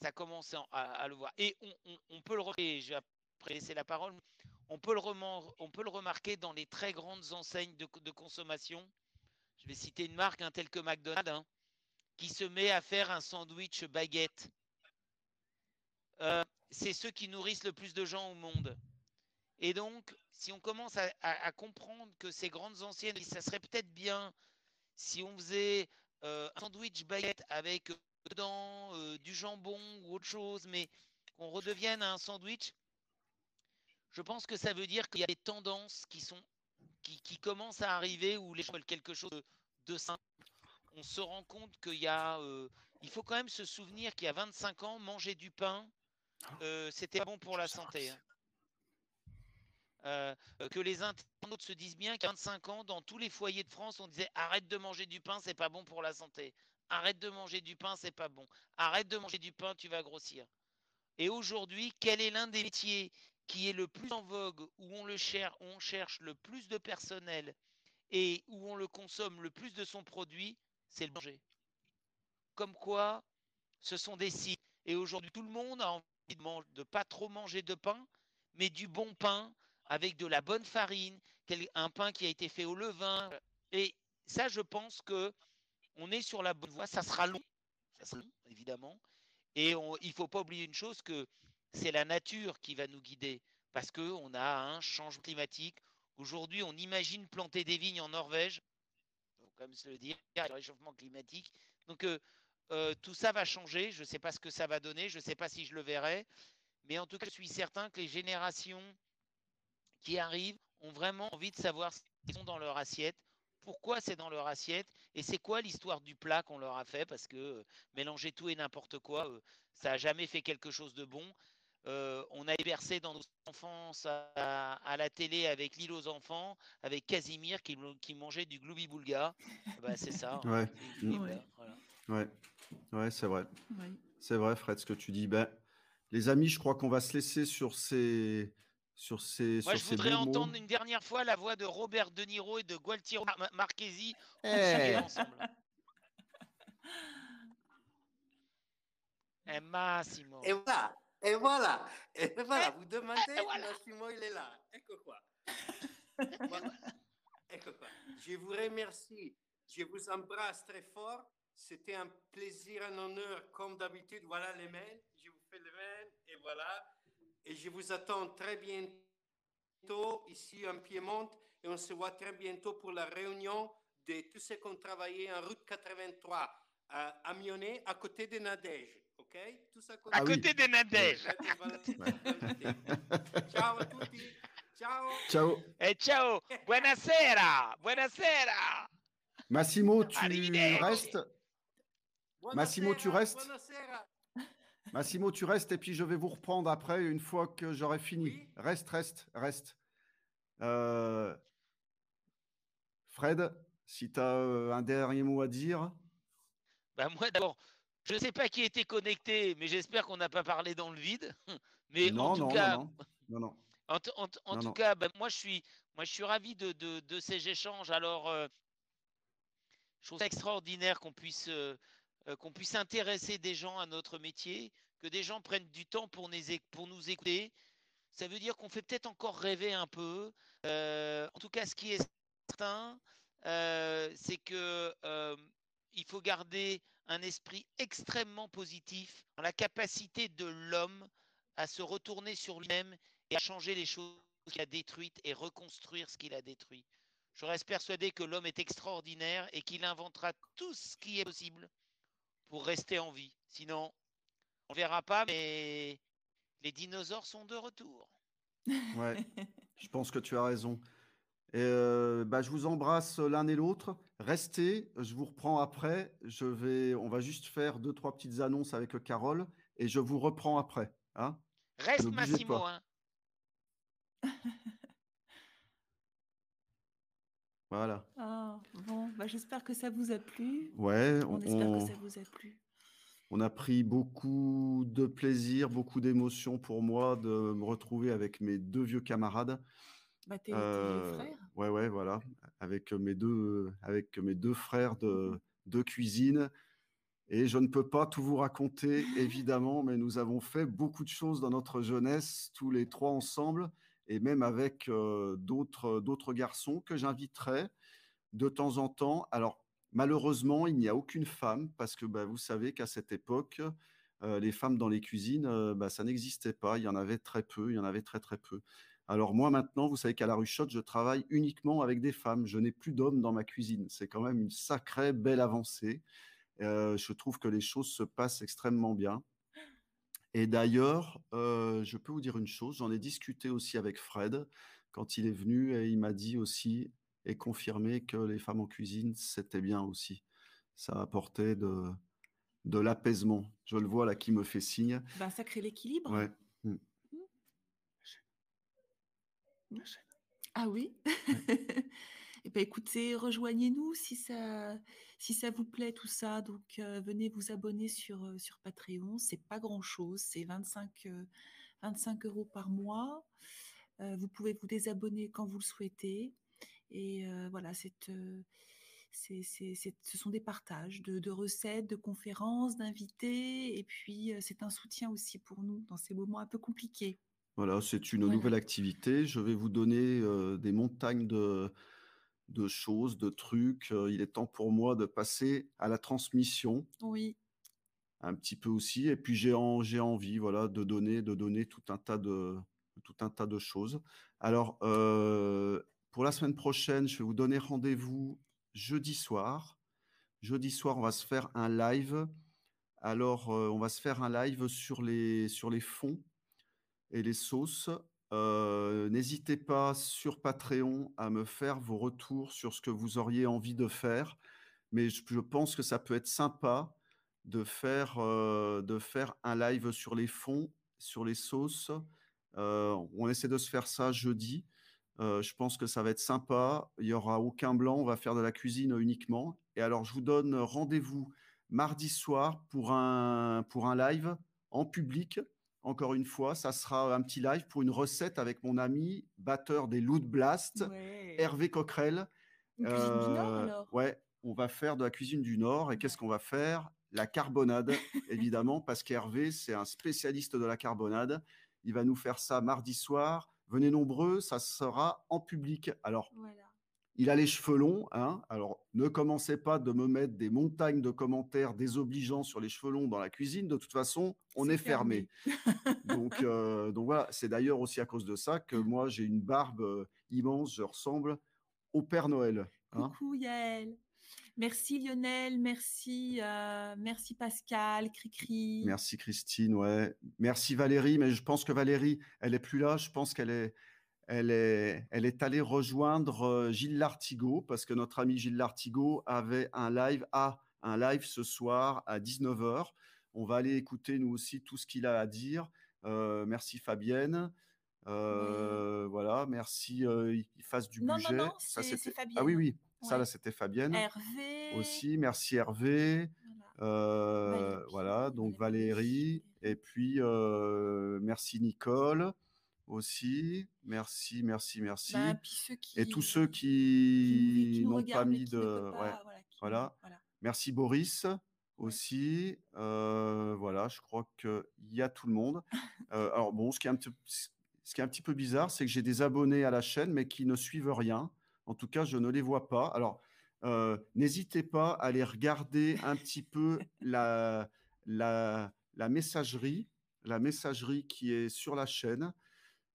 [0.01, 1.33] ça commence à, le voir.
[1.39, 1.57] Et
[2.11, 2.81] on, peut le remarquer.
[2.81, 4.15] Je vais laisser la parole.
[4.69, 5.01] On peut, le
[5.91, 8.89] remarquer dans les très grandes enseignes de, consommation.
[9.57, 11.45] Je vais citer une marque, un tel que McDonald's, hein,
[12.17, 14.49] qui se met à faire un sandwich baguette.
[16.23, 18.77] Euh, c'est ceux qui nourrissent le plus de gens au monde.
[19.59, 24.33] Et donc, si on commence à, comprendre que ces grandes anciennes, ça serait peut-être bien
[24.95, 25.89] si on faisait
[26.23, 27.97] euh, un sandwich baguette avec euh,
[28.31, 30.89] dedans du jambon ou autre chose, mais
[31.37, 32.73] qu'on redevienne un sandwich,
[34.13, 36.41] je pense que ça veut dire qu'il y a des tendances qui sont
[37.03, 39.43] qui, commencent à arriver où les gens veulent quelque chose
[39.87, 40.23] de, simple.
[40.95, 42.39] On se rend compte qu'il y a,
[43.01, 45.85] il faut quand même se souvenir qu'il y a 25 ans, manger du pain,
[46.63, 48.11] euh, c'était bon pour la santé.
[48.11, 48.19] Hein.
[50.05, 50.35] Euh,
[50.71, 54.01] que les internautes se disent bien qu'à 25 ans, dans tous les foyers de France,
[54.01, 56.53] on disait arrête de manger du pain, c'est pas bon pour la santé.
[56.89, 58.47] Arrête de manger du pain, c'est pas bon.
[58.77, 60.45] Arrête de manger du pain, tu vas grossir.
[61.19, 63.13] Et aujourd'hui, quel est l'un des métiers
[63.47, 66.69] qui est le plus en vogue, où on le cherche, où on cherche le plus
[66.69, 67.55] de personnel
[68.11, 70.57] et où on le consomme le plus de son produit,
[70.89, 71.41] c'est le manger.
[72.55, 73.23] Comme quoi,
[73.81, 74.61] ce sont des sites.
[74.85, 78.07] Et aujourd'hui, tout le monde a de, de pas trop manger de pain,
[78.55, 79.53] mais du bon pain
[79.87, 81.19] avec de la bonne farine,
[81.75, 83.31] un pain qui a été fait au levain.
[83.73, 83.95] Et
[84.27, 85.33] ça, je pense que
[85.97, 86.87] on est sur la bonne voie.
[86.87, 87.43] Ça sera long,
[87.99, 88.99] ça sera long évidemment.
[89.55, 91.27] Et il ne faut pas oublier une chose que
[91.75, 93.41] c'est la nature qui va nous guider
[93.73, 95.77] parce qu'on a un changement climatique.
[96.19, 98.63] Aujourd'hui, on imagine planter des vignes en Norvège.
[99.59, 101.53] Même se le dire, il y a le réchauffement climatique.
[101.87, 102.19] Donc, euh,
[102.73, 103.93] euh, tout ça va changer.
[103.93, 105.09] Je ne sais pas ce que ça va donner.
[105.09, 106.27] Je ne sais pas si je le verrai.
[106.89, 108.83] Mais en tout cas, je suis certain que les générations
[110.01, 113.17] qui arrivent ont vraiment envie de savoir ce qu'ils ont dans leur assiette,
[113.63, 117.07] pourquoi c'est dans leur assiette et c'est quoi l'histoire du plat qu'on leur a fait
[117.07, 119.41] parce que euh, mélanger tout et n'importe quoi, euh,
[119.75, 121.25] ça n'a jamais fait quelque chose de bon.
[121.85, 127.63] on a bercé dans nos enfances à, la télé avec l'île aux enfants, avec Casimir
[127.63, 127.77] qui,
[128.17, 129.35] mangeait du gloubi boulga.
[129.83, 130.41] Bah, c'est ça.
[130.45, 130.69] Hein.
[131.03, 131.39] ouais.
[132.09, 132.29] Ouais,
[133.11, 133.45] c'est vrai.
[134.21, 135.27] C'est vrai, Fred, ce que tu dis.
[135.27, 135.49] Ben,
[136.11, 138.55] les amis, je crois qu'on va se laisser sur ces.
[138.95, 142.59] Sur ces, Moi, je voudrais entendre une dernière fois la voix de Robert De Niro
[142.59, 143.25] et de Gualtiero
[143.55, 144.97] Marchesi hey.
[144.97, 145.31] ensemble.
[149.47, 150.41] Et Massimo.
[150.45, 151.85] Et voilà, et voilà,
[152.15, 153.73] et voilà, vous demandez, voilà.
[153.73, 154.51] Massimo, il est là.
[154.73, 155.19] Ecco quoi.
[156.49, 156.73] voilà.
[157.53, 157.89] Ecco quoi.
[158.25, 159.35] Je vous remercie,
[159.67, 161.29] je vous embrasse très fort
[161.63, 164.23] c'était un plaisir, un honneur, comme d'habitude.
[164.25, 165.01] Voilà les mails.
[165.25, 166.85] Je vous fais les mails et voilà.
[167.45, 171.31] Et je vous attends très bientôt ici en Piémont
[171.63, 173.71] et on se voit très bientôt pour la réunion
[174.07, 176.51] de tous ceux qui ont travaillé en route 83
[176.89, 178.99] à Amionnet, à côté de Nadège.
[179.19, 179.39] OK?
[179.73, 181.27] Tout ça à côté de Nadège.
[183.51, 184.23] ciao à tutti.
[184.79, 185.11] Ciao.
[185.29, 185.63] Ciao.
[185.81, 186.41] Et ciao.
[186.67, 187.77] Buonasera.
[187.81, 188.89] Buonasera.
[189.49, 190.19] Massimo, tu
[190.81, 191.19] restes?
[192.55, 193.49] Massimo, tu restes
[194.93, 198.49] Massimo, tu restes et puis je vais vous reprendre après une fois que j'aurai fini.
[198.57, 199.77] Reste, reste, reste.
[200.61, 201.35] Euh,
[203.09, 203.55] Fred,
[203.87, 205.93] si tu as euh, un dernier mot à dire.
[206.97, 207.57] Bah moi d'abord,
[208.05, 210.99] je ne sais pas qui était connecté, mais j'espère qu'on n'a pas parlé dans le
[210.99, 211.35] vide.
[211.91, 212.77] Mais non, en tout non, cas,
[213.29, 213.57] non, non,
[214.47, 215.63] En, tout cas, bah, moi je suis,
[215.95, 217.91] moi je suis ravi de, de, ces échanges.
[217.91, 218.49] Alors, euh,
[220.01, 221.77] je trouve ça extraordinaire qu'on puisse euh,
[222.39, 226.29] qu'on puisse intéresser des gens à notre métier, que des gens prennent du temps pour
[226.29, 227.53] nous, écouter.
[228.13, 230.33] Ça veut dire qu'on fait peut-être encore rêver un peu.
[230.65, 232.11] Euh, en tout cas, ce qui est
[232.51, 233.01] certain,
[233.47, 234.95] euh, c'est que
[235.95, 241.09] il faut garder un esprit extrêmement positif dans la capacité de l'homme
[241.57, 242.97] à se retourner sur lui-même
[243.31, 244.17] et à changer les choses
[244.51, 246.85] qu'il a détruites et reconstruire ce qu'il a détruit.
[247.35, 251.69] Je reste persuadé que l'homme est extraordinaire et qu'il inventera tout ce qui est possible
[252.53, 253.33] pour rester en vie.
[253.49, 253.91] Sinon,
[254.69, 255.99] on verra pas, mais
[256.63, 258.11] les dinosaures sont de retour.
[258.97, 259.17] Ouais,
[259.77, 260.79] je pense que tu as raison.
[261.55, 263.97] Et euh, bah, je vous embrasse l'un et l'autre.
[264.21, 266.15] Restez, je vous reprends après.
[266.21, 269.47] Je vais, on va juste faire deux, trois petites annonces avec Carole
[269.79, 270.93] et je vous reprends après.
[271.15, 271.39] Hein
[271.79, 272.63] Reste Massimo.
[272.67, 272.83] Hein.
[277.73, 278.05] Voilà.
[278.19, 280.71] Ah, bon, bah, j'espère que ça vous a plu.
[280.77, 282.55] Ouais, On on, espère que ça vous a plu.
[283.31, 288.59] on a pris beaucoup de plaisir, beaucoup d'émotion pour moi de me retrouver avec mes
[288.59, 289.59] deux vieux camarades.
[290.27, 291.39] Bah, tes, Euh, frères.
[291.57, 292.21] ouais, ouais, voilà,
[292.61, 296.51] avec mes deux, avec mes deux frères de, de cuisine.
[297.29, 301.09] Et je ne peux pas tout vous raconter, évidemment, mais nous avons fait beaucoup de
[301.09, 303.71] choses dans notre jeunesse, tous les trois ensemble,
[304.13, 307.69] et même avec euh, d'autres, garçons que j'inviterai
[308.35, 309.27] de temps en temps.
[309.31, 313.63] Alors, malheureusement, il n'y a aucune femme, parce que bah, vous savez qu'à cette époque,
[314.23, 316.77] euh, les femmes dans les cuisines, euh, bah, ça n'existait pas.
[316.77, 318.61] Il y en avait très peu, il y en avait très très peu.
[319.09, 322.47] Alors moi maintenant, vous savez qu'à la Ruchotte, je travaille uniquement avec des femmes.
[322.47, 323.87] Je n'ai plus d'hommes dans ma cuisine.
[323.89, 326.03] C'est quand même une sacrée belle avancée.
[326.61, 329.23] Je trouve que les choses se passent extrêmement bien.
[330.35, 334.47] Et d'ailleurs, euh, je peux vous dire une chose, j'en ai discuté aussi avec Fred
[334.91, 336.93] quand il est venu et il m'a dit aussi
[337.25, 340.25] et confirmé que les femmes en cuisine, c'était bien aussi.
[340.75, 341.91] Ça apportait de,
[342.65, 343.45] de l'apaisement.
[343.65, 345.03] Je le vois là qui me fait signe.
[345.19, 346.11] Bah, ça crée l'équilibre.
[346.13, 346.31] Ouais.
[346.65, 346.77] Mm.
[350.55, 350.95] Ah oui
[352.45, 354.77] Eh ben, écoutez, rejoignez-nous si ça,
[355.19, 356.43] si ça vous plaît tout ça.
[356.43, 359.19] Donc, euh, venez vous abonner sur, euh, sur Patreon.
[359.19, 360.21] C'est pas grand-chose.
[360.21, 361.25] C'est 25, euh,
[361.83, 363.25] 25 euros par mois.
[364.01, 366.35] Euh, vous pouvez vous désabonner quand vous le souhaitez.
[366.91, 368.43] Et euh, voilà, c'est, euh,
[369.13, 373.79] c'est, c'est- ce sont des partages de, de recettes, de conférences, d'invités.
[373.79, 377.21] Et puis, euh, c'est un soutien aussi pour nous dans ces moments un peu compliqués.
[377.57, 378.33] Voilà, c'est une Voilà.
[378.33, 379.27] nouvelle activité.
[379.27, 381.71] Je vais vous donner euh, des montagnes de,
[382.53, 383.91] de choses, de trucs.
[383.93, 387.37] Euh, il est temps pour moi de passer à la transmission Oui.
[388.21, 389.09] un petit peu aussi.
[389.09, 392.57] Et puis j'ai en- j'ai envie, voilà, de donner, de donner tout un tas de,
[393.05, 394.01] tout un tas de choses.
[394.41, 398.39] Alors, euh, pour la semaine prochaine, je vais vous donner rendez-vous
[398.75, 399.79] jeudi soir.
[400.43, 402.27] Jeudi soir, on va se faire un live.
[403.01, 406.23] Alors, euh, on va se faire un live sur les, sur les fonds
[407.11, 407.91] et les sauces.
[408.33, 413.47] Euh, N'hésitez pas sur Patreon à me faire vos retours sur ce que vous auriez
[413.47, 414.39] envie de faire.
[414.91, 416.95] Mais je, pense que ça peut être sympa
[417.45, 421.91] de faire, euh, de faire un live sur les fonds, sur les sauces.
[422.57, 424.65] Euh, on essaie de se faire ça jeudi.
[425.19, 426.91] Je pense que ça va être sympa.
[426.99, 427.97] Il n'y aura aucun blanc.
[427.97, 429.57] On va faire de la cuisine uniquement.
[429.77, 431.33] Et alors, je vous donne rendez-vous
[431.71, 434.37] mardi soir pour un, pour un live
[434.73, 435.39] en public.
[435.83, 439.89] Encore une fois, ça sera un petit live pour une recette avec mon ami, batteur
[439.89, 441.37] des Loot Blast, Ouais.
[441.39, 442.29] Hervé Coquerel.
[442.79, 443.89] Une cuisine du Nord Euh, alors?
[443.93, 445.93] Ouais, on va faire de la cuisine du Nord.
[445.93, 446.91] Et qu'est-ce qu'on va faire?
[447.11, 447.91] La carbonade,
[448.31, 451.45] évidemment, parce qu'Hervé, c'est un spécialiste de la carbonade.
[451.85, 453.53] Il va nous faire ça mardi soir.
[453.69, 455.91] Venez nombreux, ça sera en public.
[456.03, 456.55] Alors, Voilà.
[457.17, 458.41] Il a les cheveux longs, hein.
[458.49, 462.93] Alors, ne commencez pas de me mettre des montagnes de commentaires désobligeants sur les cheveux
[462.93, 463.69] longs dans la cuisine.
[463.69, 465.29] De toute façon, on est fermé.
[466.05, 469.41] donc, euh, donc voilà, c'est d'ailleurs aussi à cause de ça que moi, j'ai une
[469.41, 470.75] barbe euh, immense.
[470.75, 471.37] Je ressemble
[471.93, 472.67] au Père Noël.
[472.93, 473.11] hein.
[473.19, 473.97] Coucou Yael.
[474.57, 478.83] Merci Lionel, merci, euh, merci Pascal, Cricri.
[478.85, 480.15] Merci Christine, ouais.
[480.39, 482.99] Merci Valérie, mais je pense que Valérie, elle est plus là.
[482.99, 483.75] Je pense qu'elle est,
[484.29, 489.23] elle est, elle est allée rejoindre euh, Gilles Lartigot parce que notre ami Gilles Lartigot
[489.27, 492.87] avait un live à un live ce soir à 19h.
[493.35, 495.69] On va aller écouter nous aussi tout ce qu'il a à dire.
[496.05, 497.53] Euh, merci Fabienne.
[498.09, 500.05] Euh, Voilà, merci.
[500.07, 501.35] euh, il fasse du Non, budget.
[501.35, 502.57] non, Ça, c'était- c'est Ah oui, Fabienne.
[502.57, 502.77] oui.
[503.03, 504.73] Ça là, c'était Fabienne Hervé.
[504.77, 505.19] aussi.
[505.19, 506.29] Merci Hervé.
[506.79, 508.31] Voilà.
[508.35, 509.43] Donc Valérie.
[509.63, 510.21] Et puis,
[511.21, 512.33] merci Nicole
[512.93, 513.69] aussi.
[513.85, 515.13] Merci, merci, merci.
[515.15, 518.59] Bah, qui, Et tous ceux qui n'ont pas mis de.
[518.59, 519.13] peuvent pas, ouais.
[519.23, 519.97] voilà, qui- voilà.
[520.01, 520.21] voilà.
[520.43, 521.27] Merci Boris
[521.79, 522.59] aussi.
[522.77, 524.63] Euh, voilà, je crois qu'il
[524.93, 525.63] y a tout le monde.
[526.15, 528.71] Euh, alors bon, ce qui est un petit, ce qui est un petit peu bizarre,
[528.71, 531.31] c'est que j'ai des abonnés à la chaîne, mais qui ne suivent rien.
[531.65, 532.89] En tout cas, je ne les vois pas.
[532.89, 533.23] Alors,
[533.65, 537.71] euh, n'hésitez pas à aller regarder un petit peu la,
[538.05, 539.89] la, la messagerie,
[540.25, 542.35] la messagerie qui est sur la chaîne,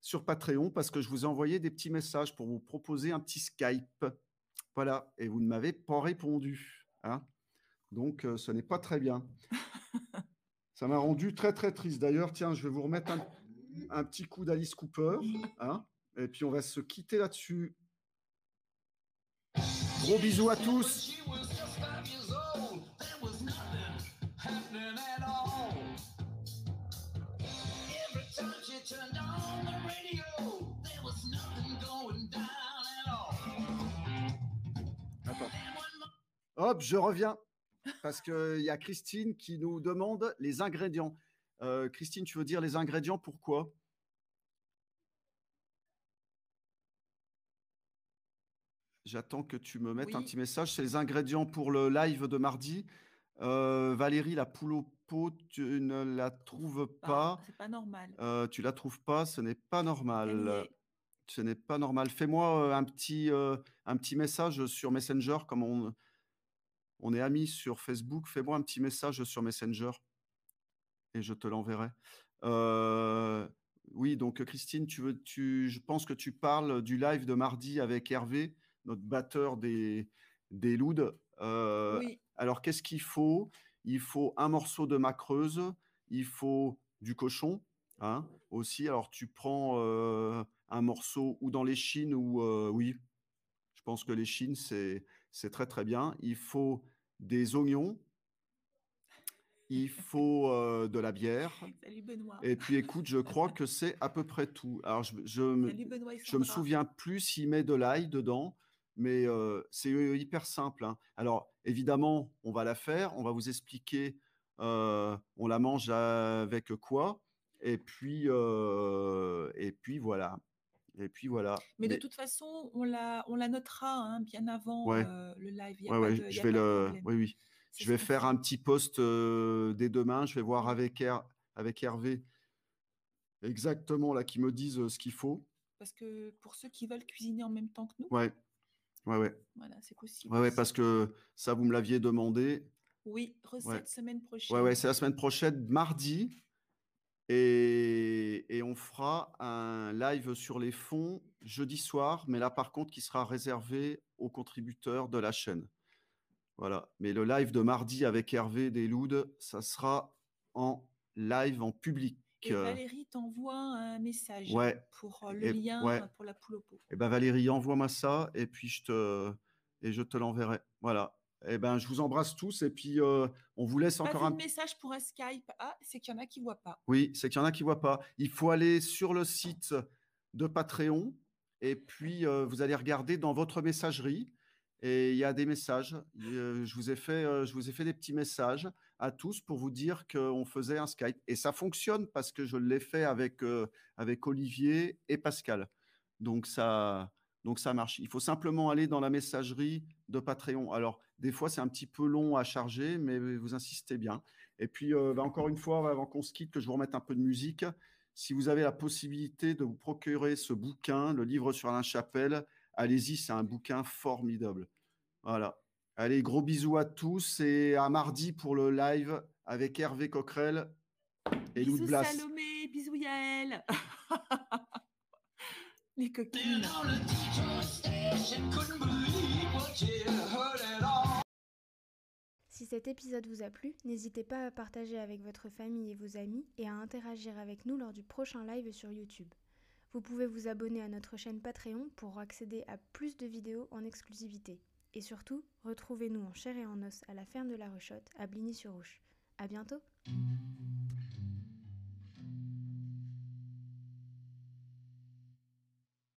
[0.02, 3.20] sur Patreon, parce que je vous ai envoyé des petits messages pour vous proposer un
[3.20, 4.06] petit Skype.
[4.76, 6.88] Voilà, et vous ne m'avez pas répondu.
[7.04, 7.26] Hein
[7.92, 9.26] Donc, euh, ce n'est pas très bien.
[10.76, 12.00] Ça m'a rendu très, très triste.
[12.00, 13.12] D'ailleurs, tiens, je vais vous remettre
[13.90, 15.18] un, petit coup d'Alice Cooper.
[15.60, 15.84] Hein
[16.18, 17.76] et puis, on va se quitter là-dessus.
[20.02, 21.18] Gros bisous à tous.
[36.56, 37.38] Hop, je reviens.
[38.02, 41.18] Parce qu'il y a Christine qui nous demande les ingrédients.
[41.62, 43.74] Euh, Christine, tu veux dire les ingrédients Pourquoi?
[49.06, 50.74] J'attends que tu me mettes un petit message.
[50.74, 52.86] C'est les ingrédients pour le live de mardi.
[53.42, 54.86] Euh, Valérie, la poule au
[55.50, 57.40] tu ne la trouves pas.
[57.46, 58.14] C'est pas normal.
[58.20, 60.68] Euh, tu la trouves pas, ce n'est pas normal.
[61.28, 62.10] Ce n'est pas normal.
[62.10, 65.94] Fais-moi euh, un petit, euh, un petit message sur Messenger, comme on,
[67.00, 68.28] on est amis sur Facebook.
[68.28, 69.92] Fais-moi un petit message sur Messenger
[71.14, 71.90] et je te l'enverrai.
[72.44, 73.48] Euh,
[73.92, 77.80] oui, donc Christine, tu veux, tu, je pense que tu parles du live de mardi
[77.80, 78.56] avec Hervé,
[78.86, 80.10] notre batteur des,
[80.52, 81.12] des Louds.
[81.42, 83.50] Euh, Oui, alors, qu'est-ce qu'il faut?
[83.88, 85.62] Il faut un morceau de macreuse,
[86.10, 87.62] il faut du cochon
[88.00, 88.86] hein, aussi.
[88.90, 92.98] Alors, tu prends euh, un morceau ou dans les chines ou euh, oui,
[93.76, 96.16] je pense que les chines, c'est c'est très très bien.
[96.20, 96.84] Il faut
[97.22, 97.98] des oignons,
[99.70, 101.54] il faut euh, de la bière.
[101.82, 102.40] salut Benoît.
[102.44, 104.82] Et puis, écoute, je crois que c'est à peu près tout.
[104.84, 108.10] Alors, je, je me, Salut Benoît et je me souviens plus s'il met de l'ail
[108.10, 108.58] dedans,
[108.98, 110.84] mais euh, c'est hyper simple.
[110.84, 110.98] hein.
[111.16, 114.18] Alors, évidemment, on va la faire, on va vous expliquer,
[114.60, 117.22] euh, on la mange avec quoi,
[117.62, 120.38] et puis, euh, et puis voilà.
[121.00, 121.56] Et puis voilà.
[121.78, 125.04] Mais, de toute façon, on la, on la notera hein, bien avant Ouais.
[125.38, 125.80] le live.
[125.82, 127.38] Y a ouais, pas ouais, de- il y je a vais pas le, oui, oui.
[127.78, 130.26] Je vais faire un petit post dès demain.
[130.26, 131.22] Je vais voir avec, Her-
[131.56, 132.24] avec Hervé
[133.44, 135.46] exactement là qui me disent ce qu'il faut.
[135.78, 138.34] Parce que pour ceux qui veulent cuisiner en même temps que nous, Ouais,
[139.08, 139.36] ouais, ouais.
[139.56, 140.34] voilà, c'est possible.
[140.34, 140.56] Ouais, ouais, aussi.
[140.56, 142.68] parce que ça, vous me l'aviez demandé.
[143.06, 143.86] Oui, recette Ouais.
[143.86, 144.56] semaine prochaine.
[144.56, 146.44] Ouais, ouais, c'est la semaine prochaine, mardi.
[147.30, 152.92] Et, et on fera un live sur les fonds jeudi soir, mais là, par contre,
[152.92, 155.68] qui sera réservé aux contributeurs de la chaîne.
[156.58, 156.90] Voilà.
[157.00, 160.16] Mais le live de mardi avec Hervé Desloudes, ça sera
[160.54, 162.18] en live, en public.
[162.44, 164.80] Et Euh, Valérie t'envoie un message Ouais.
[165.00, 166.02] pour euh, le Et- lien ouais.
[166.02, 166.80] euh, pour la poule au pot.
[166.92, 169.34] Eh ben Valérie, envoie-moi ça et puis je te
[169.82, 170.60] et je te l'enverrai.
[170.82, 171.16] Voilà.
[171.48, 173.28] Eh ben je vous embrasse tous et puis euh,
[173.58, 175.50] on vous laisse Pas encore un message pour un Skype.
[175.60, 176.82] Ah, c'est qu'il y en a qui voient pas.
[176.88, 178.00] Oui, c'est qu'il y en a qui ne voient pas.
[178.18, 179.74] Il faut aller sur le site
[180.34, 181.16] de Patreon
[181.62, 184.32] et puis euh, vous allez regarder dans votre messagerie
[184.82, 185.96] et il y a des messages.
[186.22, 189.42] Euh, je, vous ai fait, euh, je vous ai fait des petits messages à tous
[189.42, 191.18] pour vous dire qu'on faisait un Skype.
[191.28, 193.68] Et ça fonctionne parce que je l'ai fait avec, euh,
[193.98, 195.68] avec Olivier et Pascal.
[196.20, 197.12] Donc ça,
[197.44, 198.00] donc ça marche.
[198.00, 200.72] Il faut simplement aller dans la messagerie de Patreon.
[200.72, 204.22] Alors, des fois, c'est un petit peu long à charger, mais vous insistez bien.
[204.60, 207.00] Et puis, bah, encore une fois, avant qu'on se quitte, que je vous remette un
[207.00, 207.66] peu de musique.
[208.14, 212.46] Si vous avez la possibilité de vous procurer ce bouquin, le livre sur Alain Chapelle,
[212.78, 214.68] allez-y, c'est un bouquin formidable.
[215.24, 215.60] Voilà.
[215.98, 220.70] Allez, gros bisous à tous et à mardi pour le live avec Hervé Coquerel
[221.56, 222.04] et Lou de bisous Blas.
[222.04, 223.66] Salomé, bisous Yael.
[225.98, 226.28] Les all.
[232.50, 236.18] Si cet épisode vous a plu, n'hésitez pas à partager avec votre famille et vos
[236.18, 239.34] amis et à interagir avec nous lors du prochain live sur YouTube.
[239.94, 243.84] Vous pouvez vous abonner à notre chaîne Patreon pour accéder à plus de vidéos en
[243.84, 244.60] exclusivité.
[244.94, 248.28] Et surtout, retrouvez-nous en chair et en os à la ferme de la Rechotte à
[248.28, 249.02] Bligny-sur-Ouche.
[249.38, 249.82] À bientôt!